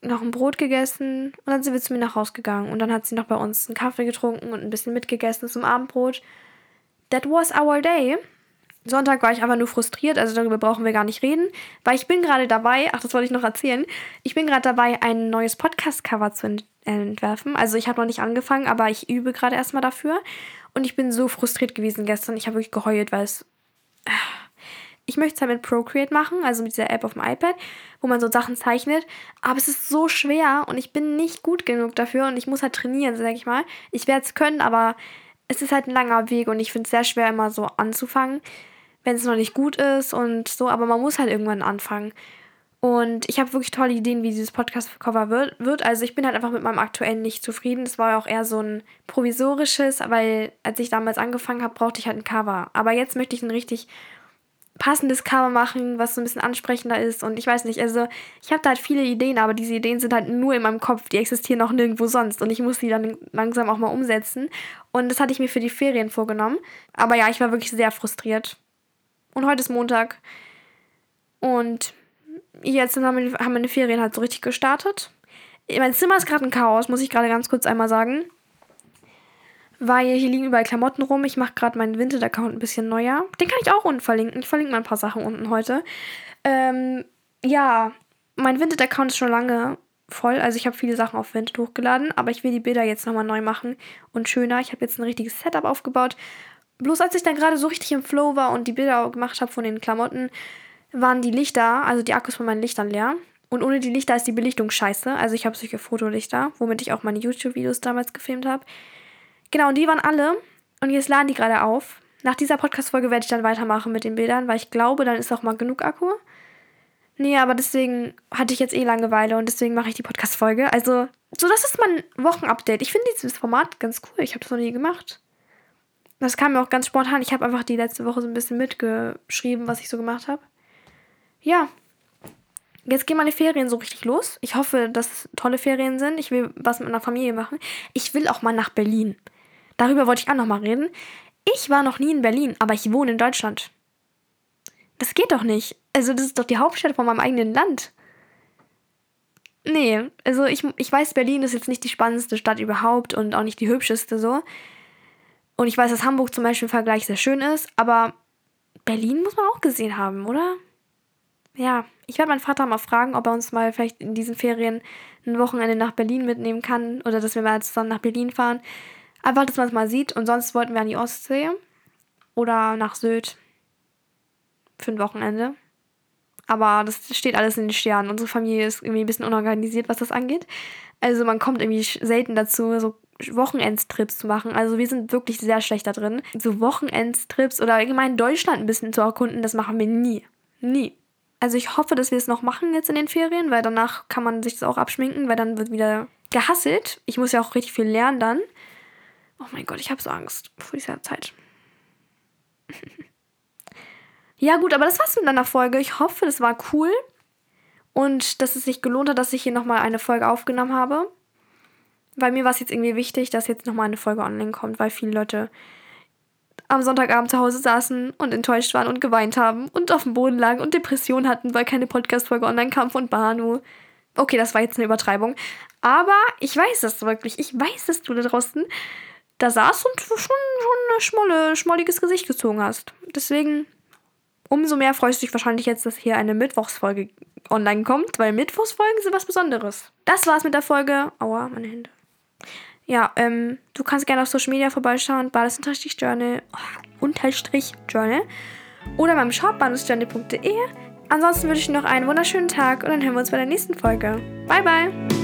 noch 0.01 0.21
ein 0.21 0.31
Brot 0.31 0.57
gegessen 0.57 1.27
und 1.27 1.47
dann 1.47 1.63
sind 1.63 1.71
wir 1.71 1.79
zu 1.79 1.93
mir 1.93 1.99
nach 1.99 2.15
Hause 2.15 2.33
gegangen. 2.33 2.71
Und 2.71 2.79
dann 2.79 2.91
hat 2.91 3.05
sie 3.05 3.15
noch 3.15 3.25
bei 3.25 3.35
uns 3.35 3.67
einen 3.67 3.75
Kaffee 3.75 4.03
getrunken 4.03 4.51
und 4.51 4.61
ein 4.61 4.69
bisschen 4.69 4.93
mitgegessen 4.93 5.47
zum 5.47 5.63
Abendbrot. 5.63 6.21
That 7.09 7.25
was 7.29 7.53
our 7.57 7.81
day. 7.81 8.17
Sonntag 8.85 9.23
war 9.23 9.31
ich 9.31 9.41
einfach 9.41 9.55
nur 9.55 9.67
frustriert, 9.67 10.17
also 10.17 10.35
darüber 10.35 10.57
brauchen 10.57 10.83
wir 10.83 10.91
gar 10.91 11.05
nicht 11.05 11.23
reden, 11.23 11.47
weil 11.85 11.95
ich 11.95 12.05
bin 12.05 12.21
gerade 12.21 12.47
dabei, 12.47 12.89
ach, 12.91 12.99
das 12.99 13.13
wollte 13.13 13.23
ich 13.23 13.31
noch 13.31 13.43
erzählen, 13.43 13.85
ich 14.23 14.35
bin 14.35 14.45
gerade 14.45 14.63
dabei, 14.63 15.01
ein 15.01 15.29
neues 15.29 15.55
Podcast-Cover 15.55 16.33
zu 16.33 16.57
entwerfen. 16.83 17.55
Also 17.55 17.77
ich 17.77 17.87
habe 17.87 18.01
noch 18.01 18.07
nicht 18.07 18.19
angefangen, 18.19 18.67
aber 18.67 18.89
ich 18.89 19.09
übe 19.09 19.31
gerade 19.31 19.55
erstmal 19.55 19.81
dafür. 19.81 20.19
Und 20.73 20.85
ich 20.85 20.95
bin 20.95 21.11
so 21.11 21.27
frustriert 21.27 21.75
gewesen 21.75 22.05
gestern. 22.05 22.35
Ich 22.35 22.47
habe 22.47 22.55
wirklich 22.55 22.71
geheult, 22.71 23.11
weil 23.11 23.23
es 23.23 23.45
ich 25.05 25.17
möchte 25.17 25.35
es 25.35 25.41
halt 25.41 25.51
mit 25.51 25.61
Procreate 25.61 26.13
machen, 26.13 26.43
also 26.43 26.63
mit 26.63 26.71
dieser 26.71 26.89
App 26.89 27.03
auf 27.03 27.13
dem 27.13 27.23
iPad, 27.23 27.55
wo 28.01 28.07
man 28.07 28.19
so 28.19 28.31
Sachen 28.31 28.55
zeichnet. 28.55 29.05
Aber 29.41 29.57
es 29.57 29.67
ist 29.67 29.89
so 29.89 30.07
schwer 30.07 30.65
und 30.67 30.77
ich 30.77 30.93
bin 30.93 31.15
nicht 31.15 31.43
gut 31.43 31.65
genug 31.65 31.95
dafür 31.95 32.27
und 32.27 32.37
ich 32.37 32.47
muss 32.47 32.63
halt 32.63 32.73
trainieren, 32.73 33.15
sag 33.17 33.33
ich 33.33 33.45
mal. 33.45 33.63
Ich 33.91 34.07
werde 34.07 34.25
es 34.25 34.33
können, 34.33 34.61
aber 34.61 34.95
es 35.47 35.61
ist 35.61 35.71
halt 35.71 35.87
ein 35.87 35.93
langer 35.93 36.29
Weg 36.29 36.47
und 36.47 36.59
ich 36.59 36.71
finde 36.71 36.87
es 36.87 36.91
sehr 36.91 37.03
schwer, 37.03 37.29
immer 37.29 37.51
so 37.51 37.67
anzufangen, 37.77 38.41
wenn 39.03 39.17
es 39.17 39.25
noch 39.25 39.35
nicht 39.35 39.53
gut 39.53 39.75
ist 39.75 40.13
und 40.13 40.47
so. 40.47 40.69
Aber 40.69 40.85
man 40.85 41.01
muss 41.01 41.19
halt 41.19 41.29
irgendwann 41.29 41.61
anfangen. 41.61 42.13
Und 42.79 43.29
ich 43.29 43.39
habe 43.39 43.53
wirklich 43.53 43.71
tolle 43.71 43.93
Ideen, 43.93 44.23
wie 44.23 44.31
dieses 44.31 44.51
Podcast-Cover 44.51 45.29
wird, 45.29 45.55
wird. 45.57 45.85
Also 45.85 46.03
ich 46.03 46.15
bin 46.15 46.25
halt 46.25 46.35
einfach 46.35 46.51
mit 46.51 46.63
meinem 46.63 46.79
aktuellen 46.79 47.21
nicht 47.21 47.41
zufrieden. 47.41 47.85
Es 47.85 47.97
war 47.97 48.11
ja 48.11 48.17
auch 48.17 48.27
eher 48.27 48.43
so 48.43 48.59
ein 48.59 48.83
provisorisches, 49.07 50.01
weil 50.01 50.51
als 50.63 50.79
ich 50.79 50.89
damals 50.89 51.17
angefangen 51.17 51.63
habe, 51.63 51.73
brauchte 51.73 51.99
ich 52.01 52.07
halt 52.07 52.17
ein 52.17 52.25
Cover. 52.25 52.69
Aber 52.73 52.91
jetzt 52.91 53.15
möchte 53.15 53.37
ich 53.37 53.41
ein 53.41 53.51
richtig 53.51 53.87
passendes 54.79 55.23
Cover 55.23 55.49
machen, 55.49 55.99
was 55.99 56.15
so 56.15 56.21
ein 56.21 56.23
bisschen 56.23 56.41
ansprechender 56.41 56.99
ist. 56.99 57.23
Und 57.23 57.37
ich 57.37 57.45
weiß 57.45 57.65
nicht, 57.65 57.79
also 57.79 58.07
ich 58.41 58.51
habe 58.51 58.61
da 58.61 58.69
halt 58.69 58.79
viele 58.79 59.03
Ideen, 59.03 59.37
aber 59.37 59.53
diese 59.53 59.75
Ideen 59.75 59.99
sind 59.99 60.13
halt 60.13 60.27
nur 60.27 60.53
in 60.53 60.61
meinem 60.61 60.79
Kopf. 60.79 61.09
Die 61.09 61.17
existieren 61.17 61.61
auch 61.61 61.71
nirgendwo 61.71 62.07
sonst. 62.07 62.41
Und 62.41 62.51
ich 62.51 62.59
muss 62.59 62.79
die 62.79 62.89
dann 62.89 63.17
langsam 63.31 63.69
auch 63.69 63.77
mal 63.77 63.87
umsetzen. 63.87 64.49
Und 64.91 65.09
das 65.09 65.19
hatte 65.19 65.31
ich 65.31 65.39
mir 65.39 65.49
für 65.49 65.59
die 65.59 65.69
Ferien 65.69 66.09
vorgenommen. 66.09 66.57
Aber 66.93 67.15
ja, 67.15 67.29
ich 67.29 67.39
war 67.39 67.51
wirklich 67.51 67.71
sehr 67.71 67.91
frustriert. 67.91 68.57
Und 69.33 69.45
heute 69.45 69.61
ist 69.61 69.69
Montag. 69.69 70.17
Und 71.39 71.93
jetzt 72.63 72.97
haben 72.97 73.53
meine 73.53 73.67
Ferien 73.67 74.01
halt 74.01 74.15
so 74.15 74.21
richtig 74.21 74.41
gestartet. 74.41 75.11
Mein 75.69 75.93
Zimmer 75.93 76.17
ist 76.17 76.25
gerade 76.25 76.43
ein 76.43 76.51
Chaos, 76.51 76.89
muss 76.89 77.01
ich 77.01 77.09
gerade 77.09 77.29
ganz 77.29 77.47
kurz 77.49 77.65
einmal 77.65 77.89
sagen 77.89 78.25
weil 79.87 80.15
hier 80.17 80.29
liegen 80.29 80.45
überall 80.45 80.63
Klamotten 80.63 81.03
rum. 81.03 81.23
Ich 81.23 81.37
mache 81.37 81.53
gerade 81.55 81.77
meinen 81.77 81.97
Vinted-Account 81.97 82.53
ein 82.53 82.59
bisschen 82.59 82.87
neuer. 82.87 83.25
Den 83.39 83.47
kann 83.47 83.59
ich 83.61 83.71
auch 83.71 83.85
unten 83.85 84.01
verlinken. 84.01 84.41
Ich 84.41 84.47
verlinke 84.47 84.71
mal 84.71 84.77
ein 84.77 84.83
paar 84.83 84.97
Sachen 84.97 85.23
unten 85.23 85.49
heute. 85.49 85.83
Ähm, 86.43 87.05
ja, 87.43 87.91
mein 88.35 88.59
Vinted-Account 88.59 89.11
ist 89.11 89.17
schon 89.17 89.29
lange 89.29 89.77
voll. 90.09 90.39
Also 90.39 90.57
ich 90.57 90.65
habe 90.65 90.77
viele 90.77 90.95
Sachen 90.95 91.19
auf 91.19 91.33
Vinted 91.33 91.57
hochgeladen, 91.57 92.11
aber 92.15 92.31
ich 92.31 92.43
will 92.43 92.51
die 92.51 92.59
Bilder 92.59 92.83
jetzt 92.83 93.05
nochmal 93.05 93.23
neu 93.23 93.41
machen 93.41 93.75
und 94.13 94.29
schöner. 94.29 94.59
Ich 94.59 94.71
habe 94.71 94.81
jetzt 94.81 94.99
ein 94.99 95.03
richtiges 95.03 95.39
Setup 95.39 95.65
aufgebaut. 95.65 96.15
Bloß 96.77 97.01
als 97.01 97.15
ich 97.15 97.23
dann 97.23 97.35
gerade 97.35 97.57
so 97.57 97.67
richtig 97.67 97.91
im 97.91 98.03
Flow 98.03 98.35
war 98.35 98.51
und 98.51 98.67
die 98.67 98.73
Bilder 98.73 99.09
gemacht 99.09 99.41
habe 99.41 99.51
von 99.51 99.63
den 99.63 99.81
Klamotten, 99.81 100.29
waren 100.91 101.21
die 101.21 101.31
Lichter, 101.31 101.85
also 101.85 102.03
die 102.03 102.13
Akkus 102.13 102.35
von 102.35 102.45
meinen 102.45 102.61
Lichtern 102.61 102.89
leer. 102.89 103.15
Und 103.49 103.63
ohne 103.63 103.79
die 103.79 103.91
Lichter 103.91 104.15
ist 104.15 104.25
die 104.25 104.31
Belichtung 104.31 104.71
scheiße. 104.71 105.13
Also 105.13 105.35
ich 105.35 105.45
habe 105.45 105.55
solche 105.55 105.77
Fotolichter, 105.77 106.51
womit 106.57 106.81
ich 106.81 106.91
auch 106.91 107.03
meine 107.03 107.19
YouTube-Videos 107.19 107.81
damals 107.81 108.13
gefilmt 108.13 108.45
habe. 108.45 108.65
Genau, 109.53 109.67
und 109.69 109.77
die 109.77 109.87
waren 109.87 109.99
alle. 109.99 110.35
Und 110.81 110.89
jetzt 110.89 111.09
laden 111.09 111.27
die 111.27 111.35
gerade 111.35 111.61
auf. 111.61 112.01
Nach 112.23 112.33
dieser 112.33 112.57
Podcast-Folge 112.57 113.11
werde 113.11 113.23
ich 113.23 113.29
dann 113.29 113.43
weitermachen 113.43 113.91
mit 113.91 114.03
den 114.03 114.15
Bildern, 114.15 114.47
weil 114.47 114.55
ich 114.55 114.71
glaube, 114.71 115.05
dann 115.05 115.15
ist 115.15 115.31
auch 115.31 115.43
mal 115.43 115.55
genug 115.55 115.85
Akku. 115.85 116.09
Nee, 117.17 117.37
aber 117.37 117.53
deswegen 117.53 118.15
hatte 118.33 118.55
ich 118.55 118.59
jetzt 118.59 118.73
eh 118.73 118.83
Langeweile 118.83 119.37
und 119.37 119.45
deswegen 119.45 119.75
mache 119.75 119.89
ich 119.89 119.93
die 119.93 120.01
Podcast-Folge. 120.01 120.73
Also, 120.73 121.07
so, 121.37 121.47
das 121.47 121.63
ist 121.65 121.77
mein 121.77 122.03
Wochenupdate. 122.17 122.81
Ich 122.81 122.91
finde 122.91 123.05
dieses 123.15 123.37
Format 123.37 123.79
ganz 123.79 124.01
cool. 124.03 124.23
Ich 124.23 124.31
habe 124.31 124.39
das 124.39 124.49
noch 124.49 124.57
nie 124.57 124.71
gemacht. 124.71 125.21
Das 126.17 126.35
kam 126.35 126.53
mir 126.53 126.61
auch 126.63 126.69
ganz 126.69 126.87
spontan. 126.87 127.21
Ich 127.21 127.31
habe 127.31 127.45
einfach 127.45 127.63
die 127.63 127.75
letzte 127.75 128.05
Woche 128.05 128.21
so 128.21 128.27
ein 128.27 128.33
bisschen 128.33 128.57
mitgeschrieben, 128.57 129.67
was 129.67 129.81
ich 129.81 129.87
so 129.87 129.97
gemacht 129.97 130.27
habe. 130.27 130.41
Ja. 131.41 131.67
jetzt 132.85 133.05
gehen 133.05 133.17
meine 133.17 133.31
Ferien 133.31 133.69
so 133.69 133.75
richtig 133.75 134.03
los. 134.03 134.39
Ich 134.41 134.55
hoffe, 134.55 134.89
dass 134.89 135.11
es 135.11 135.29
tolle 135.35 135.59
Ferien 135.59 135.99
sind. 135.99 136.19
Ich 136.19 136.31
will 136.31 136.49
was 136.55 136.79
mit 136.79 136.87
meiner 136.87 137.01
Familie 137.01 137.33
machen. 137.33 137.59
Ich 137.93 138.15
will 138.15 138.27
auch 138.27 138.41
mal 138.41 138.53
nach 138.53 138.69
Berlin. 138.69 139.15
Darüber 139.83 140.07
wollte 140.07 140.21
ich 140.21 140.29
auch 140.29 140.35
noch 140.35 140.45
mal 140.45 140.61
reden. 140.61 140.89
Ich 141.53 141.69
war 141.69 141.83
noch 141.83 141.99
nie 141.99 142.11
in 142.11 142.21
Berlin, 142.21 142.55
aber 142.59 142.73
ich 142.73 142.93
wohne 142.93 143.11
in 143.11 143.17
Deutschland. 143.17 143.69
Das 144.97 145.13
geht 145.13 145.33
doch 145.33 145.43
nicht. 145.43 145.75
Also, 145.93 146.13
das 146.13 146.27
ist 146.27 146.39
doch 146.39 146.45
die 146.45 146.55
Hauptstadt 146.55 146.95
von 146.95 147.05
meinem 147.05 147.19
eigenen 147.19 147.53
Land. 147.53 147.91
Nee, 149.65 150.09
also 150.23 150.45
ich, 150.45 150.63
ich 150.77 150.89
weiß, 150.89 151.13
Berlin 151.13 151.43
ist 151.43 151.51
jetzt 151.51 151.67
nicht 151.67 151.83
die 151.83 151.89
spannendste 151.89 152.37
Stadt 152.37 152.61
überhaupt 152.61 153.13
und 153.13 153.35
auch 153.35 153.43
nicht 153.43 153.59
die 153.59 153.67
hübscheste 153.67 154.19
so. 154.19 154.41
Und 155.57 155.67
ich 155.67 155.77
weiß, 155.77 155.91
dass 155.91 156.05
Hamburg 156.05 156.33
zum 156.33 156.45
Beispiel 156.45 156.67
im 156.67 156.69
Vergleich 156.69 157.05
sehr 157.05 157.17
schön 157.17 157.41
ist, 157.41 157.67
aber 157.75 158.13
Berlin 158.85 159.21
muss 159.21 159.35
man 159.35 159.47
auch 159.47 159.59
gesehen 159.59 159.97
haben, 159.97 160.25
oder? 160.25 160.55
Ja, 161.57 161.83
ich 162.07 162.19
werde 162.19 162.29
meinen 162.29 162.39
Vater 162.39 162.65
mal 162.67 162.77
fragen, 162.77 163.15
ob 163.15 163.27
er 163.27 163.33
uns 163.33 163.51
mal 163.51 163.73
vielleicht 163.73 163.99
in 163.99 164.13
diesen 164.13 164.35
Ferien 164.35 164.81
ein 165.25 165.37
Wochenende 165.39 165.75
nach 165.75 165.91
Berlin 165.91 166.25
mitnehmen 166.25 166.61
kann 166.61 167.01
oder 167.01 167.19
dass 167.19 167.35
wir 167.35 167.41
mal 167.41 167.61
zusammen 167.61 167.89
nach 167.89 167.99
Berlin 167.99 168.31
fahren. 168.31 168.61
Einfach, 169.23 169.45
dass 169.45 169.57
man 169.57 169.67
es 169.67 169.73
mal 169.73 169.89
sieht. 169.89 170.13
Und 170.13 170.25
sonst 170.25 170.53
wollten 170.53 170.73
wir 170.73 170.81
an 170.81 170.87
die 170.87 170.97
Ostsee 170.97 171.49
oder 172.35 172.75
nach 172.75 172.95
Sylt 172.95 173.37
für 174.77 174.91
ein 174.91 174.99
Wochenende. 174.99 175.55
Aber 176.45 176.83
das 176.85 177.15
steht 177.15 177.35
alles 177.35 177.57
in 177.57 177.67
den 177.67 177.73
Sternen. 177.73 178.09
Unsere 178.09 178.27
Familie 178.27 178.67
ist 178.67 178.83
irgendwie 178.83 179.01
ein 179.01 179.07
bisschen 179.07 179.25
unorganisiert, 179.25 179.89
was 179.89 179.97
das 179.97 180.11
angeht. 180.11 180.45
Also 180.99 181.25
man 181.25 181.39
kommt 181.39 181.61
irgendwie 181.61 181.83
selten 181.83 182.35
dazu, 182.35 182.79
so 182.79 182.95
Wochenendstrips 183.31 184.17
zu 184.17 184.27
machen. 184.27 184.51
Also 184.51 184.77
wir 184.77 184.87
sind 184.87 185.11
wirklich 185.11 185.37
sehr 185.39 185.61
schlecht 185.61 185.87
da 185.87 185.93
drin. 185.93 186.21
So 186.37 186.59
Wochenendstrips 186.59 187.61
oder 187.61 187.75
allgemein 187.75 188.17
Deutschland 188.17 188.59
ein 188.59 188.65
bisschen 188.65 188.93
zu 188.93 189.01
erkunden, 189.01 189.41
das 189.41 189.53
machen 189.53 189.79
wir 189.79 189.87
nie. 189.87 190.25
Nie. 190.59 190.97
Also 191.39 191.57
ich 191.57 191.77
hoffe, 191.77 191.95
dass 191.95 192.11
wir 192.11 192.17
es 192.17 192.27
noch 192.27 192.41
machen 192.41 192.73
jetzt 192.73 192.89
in 192.89 192.95
den 192.95 193.07
Ferien, 193.07 193.51
weil 193.51 193.61
danach 193.61 194.07
kann 194.07 194.23
man 194.23 194.43
sich 194.43 194.53
das 194.53 194.63
auch 194.63 194.77
abschminken, 194.77 195.27
weil 195.27 195.35
dann 195.35 195.57
wird 195.57 195.71
wieder 195.71 196.07
gehasselt. 196.31 197.01
Ich 197.05 197.17
muss 197.17 197.31
ja 197.31 197.41
auch 197.41 197.55
richtig 197.55 197.73
viel 197.73 197.85
lernen 197.85 198.19
dann. 198.19 198.39
Oh 199.43 199.49
mein 199.51 199.65
Gott, 199.65 199.79
ich 199.79 199.91
habe 199.91 200.01
so 200.01 200.09
Angst 200.09 200.51
vor 200.57 200.71
dieser 200.73 201.01
Zeit. 201.01 201.33
ja 204.37 204.57
gut, 204.57 204.73
aber 204.73 204.85
das 204.85 204.99
war's 204.99 205.17
mit 205.17 205.27
einer 205.27 205.43
Folge. 205.43 205.79
Ich 205.79 205.99
hoffe, 205.99 206.25
das 206.25 206.39
war 206.39 206.57
cool 206.71 206.89
und 207.91 208.41
dass 208.41 208.55
es 208.55 208.63
sich 208.63 208.81
gelohnt 208.81 209.09
hat, 209.09 209.17
dass 209.17 209.33
ich 209.33 209.43
hier 209.43 209.51
nochmal 209.51 209.81
eine 209.81 209.99
Folge 209.99 210.27
aufgenommen 210.29 210.73
habe. 210.73 211.11
Weil 212.15 212.31
mir 212.31 212.43
war 212.43 212.51
es 212.51 212.59
jetzt 212.59 212.71
irgendwie 212.71 212.95
wichtig, 212.95 213.31
dass 213.31 213.47
jetzt 213.47 213.65
nochmal 213.65 213.87
eine 213.87 213.97
Folge 213.97 214.21
online 214.21 214.51
kommt, 214.51 214.79
weil 214.79 214.89
viele 214.89 215.11
Leute 215.11 215.49
am 216.69 216.81
Sonntagabend 216.81 217.29
zu 217.29 217.37
Hause 217.37 217.57
saßen 217.57 218.11
und 218.11 218.33
enttäuscht 218.33 218.73
waren 218.73 218.87
und 218.87 219.01
geweint 219.01 219.35
haben 219.35 219.67
und 219.69 219.91
auf 219.91 220.03
dem 220.03 220.13
Boden 220.13 220.39
lagen 220.39 220.61
und 220.61 220.73
Depressionen 220.73 221.27
hatten, 221.27 221.53
weil 221.53 221.65
keine 221.65 221.87
Podcast-Folge 221.87 222.45
online 222.45 222.69
kam 222.69 222.91
von 222.91 223.09
Banu. 223.09 223.59
Okay, 224.15 224.37
das 224.37 224.53
war 224.53 224.61
jetzt 224.61 224.77
eine 224.77 224.85
Übertreibung. 224.85 225.35
Aber 225.81 226.17
ich 226.39 226.55
weiß 226.55 226.83
es 226.83 227.01
wirklich. 227.01 227.39
Ich 227.39 227.53
weiß, 227.53 227.87
dass 227.87 228.01
du 228.01 228.13
da 228.13 228.21
draußen 228.21 228.63
da 229.37 229.49
saß 229.49 229.85
und 229.85 230.01
schon, 230.01 230.17
schon 230.17 230.95
ein 230.95 231.01
schmolle, 231.01 231.55
schmolliges 231.55 232.01
Gesicht 232.01 232.27
gezogen 232.27 232.61
hast. 232.61 232.93
Deswegen, 233.15 233.65
umso 234.49 234.75
mehr 234.75 234.93
freust 234.93 235.21
du 235.21 235.25
dich 235.25 235.33
wahrscheinlich 235.33 235.65
jetzt, 235.65 235.85
dass 235.85 235.97
hier 235.97 236.17
eine 236.17 236.33
Mittwochsfolge 236.33 237.09
online 237.49 237.83
kommt, 237.83 238.19
weil 238.19 238.31
Mittwochsfolgen 238.31 239.01
sind 239.01 239.13
was 239.13 239.25
Besonderes. 239.25 239.91
Das 240.05 240.27
war's 240.27 240.43
mit 240.43 240.53
der 240.53 240.61
Folge. 240.61 241.11
Aua, 241.19 241.49
meine 241.49 241.67
Hände. 241.67 241.89
Ja, 242.85 243.11
ähm, 243.15 243.59
du 243.73 243.83
kannst 243.83 244.05
gerne 244.05 244.21
auf 244.23 244.27
Social 244.27 244.51
Media 244.51 244.69
vorbeischauen, 244.69 245.31
bades-journal, 245.31 246.41
oh, 246.53 246.57
unterstrich 246.99 247.71
Journal 247.87 248.23
oder 248.97 249.15
beim 249.15 249.31
Shop 249.31 249.57
badesjournal.de. 249.57 250.55
Ansonsten 251.09 251.47
wünsche 251.47 251.61
ich 251.61 251.69
noch 251.69 251.85
einen 251.85 252.07
wunderschönen 252.07 252.47
Tag 252.47 252.83
und 252.83 252.89
dann 252.89 253.01
hören 253.01 253.13
wir 253.13 253.19
uns 253.19 253.31
bei 253.31 253.37
der 253.37 253.45
nächsten 253.45 253.73
Folge. 253.73 254.19
Bye, 254.47 254.63
bye! 254.63 255.22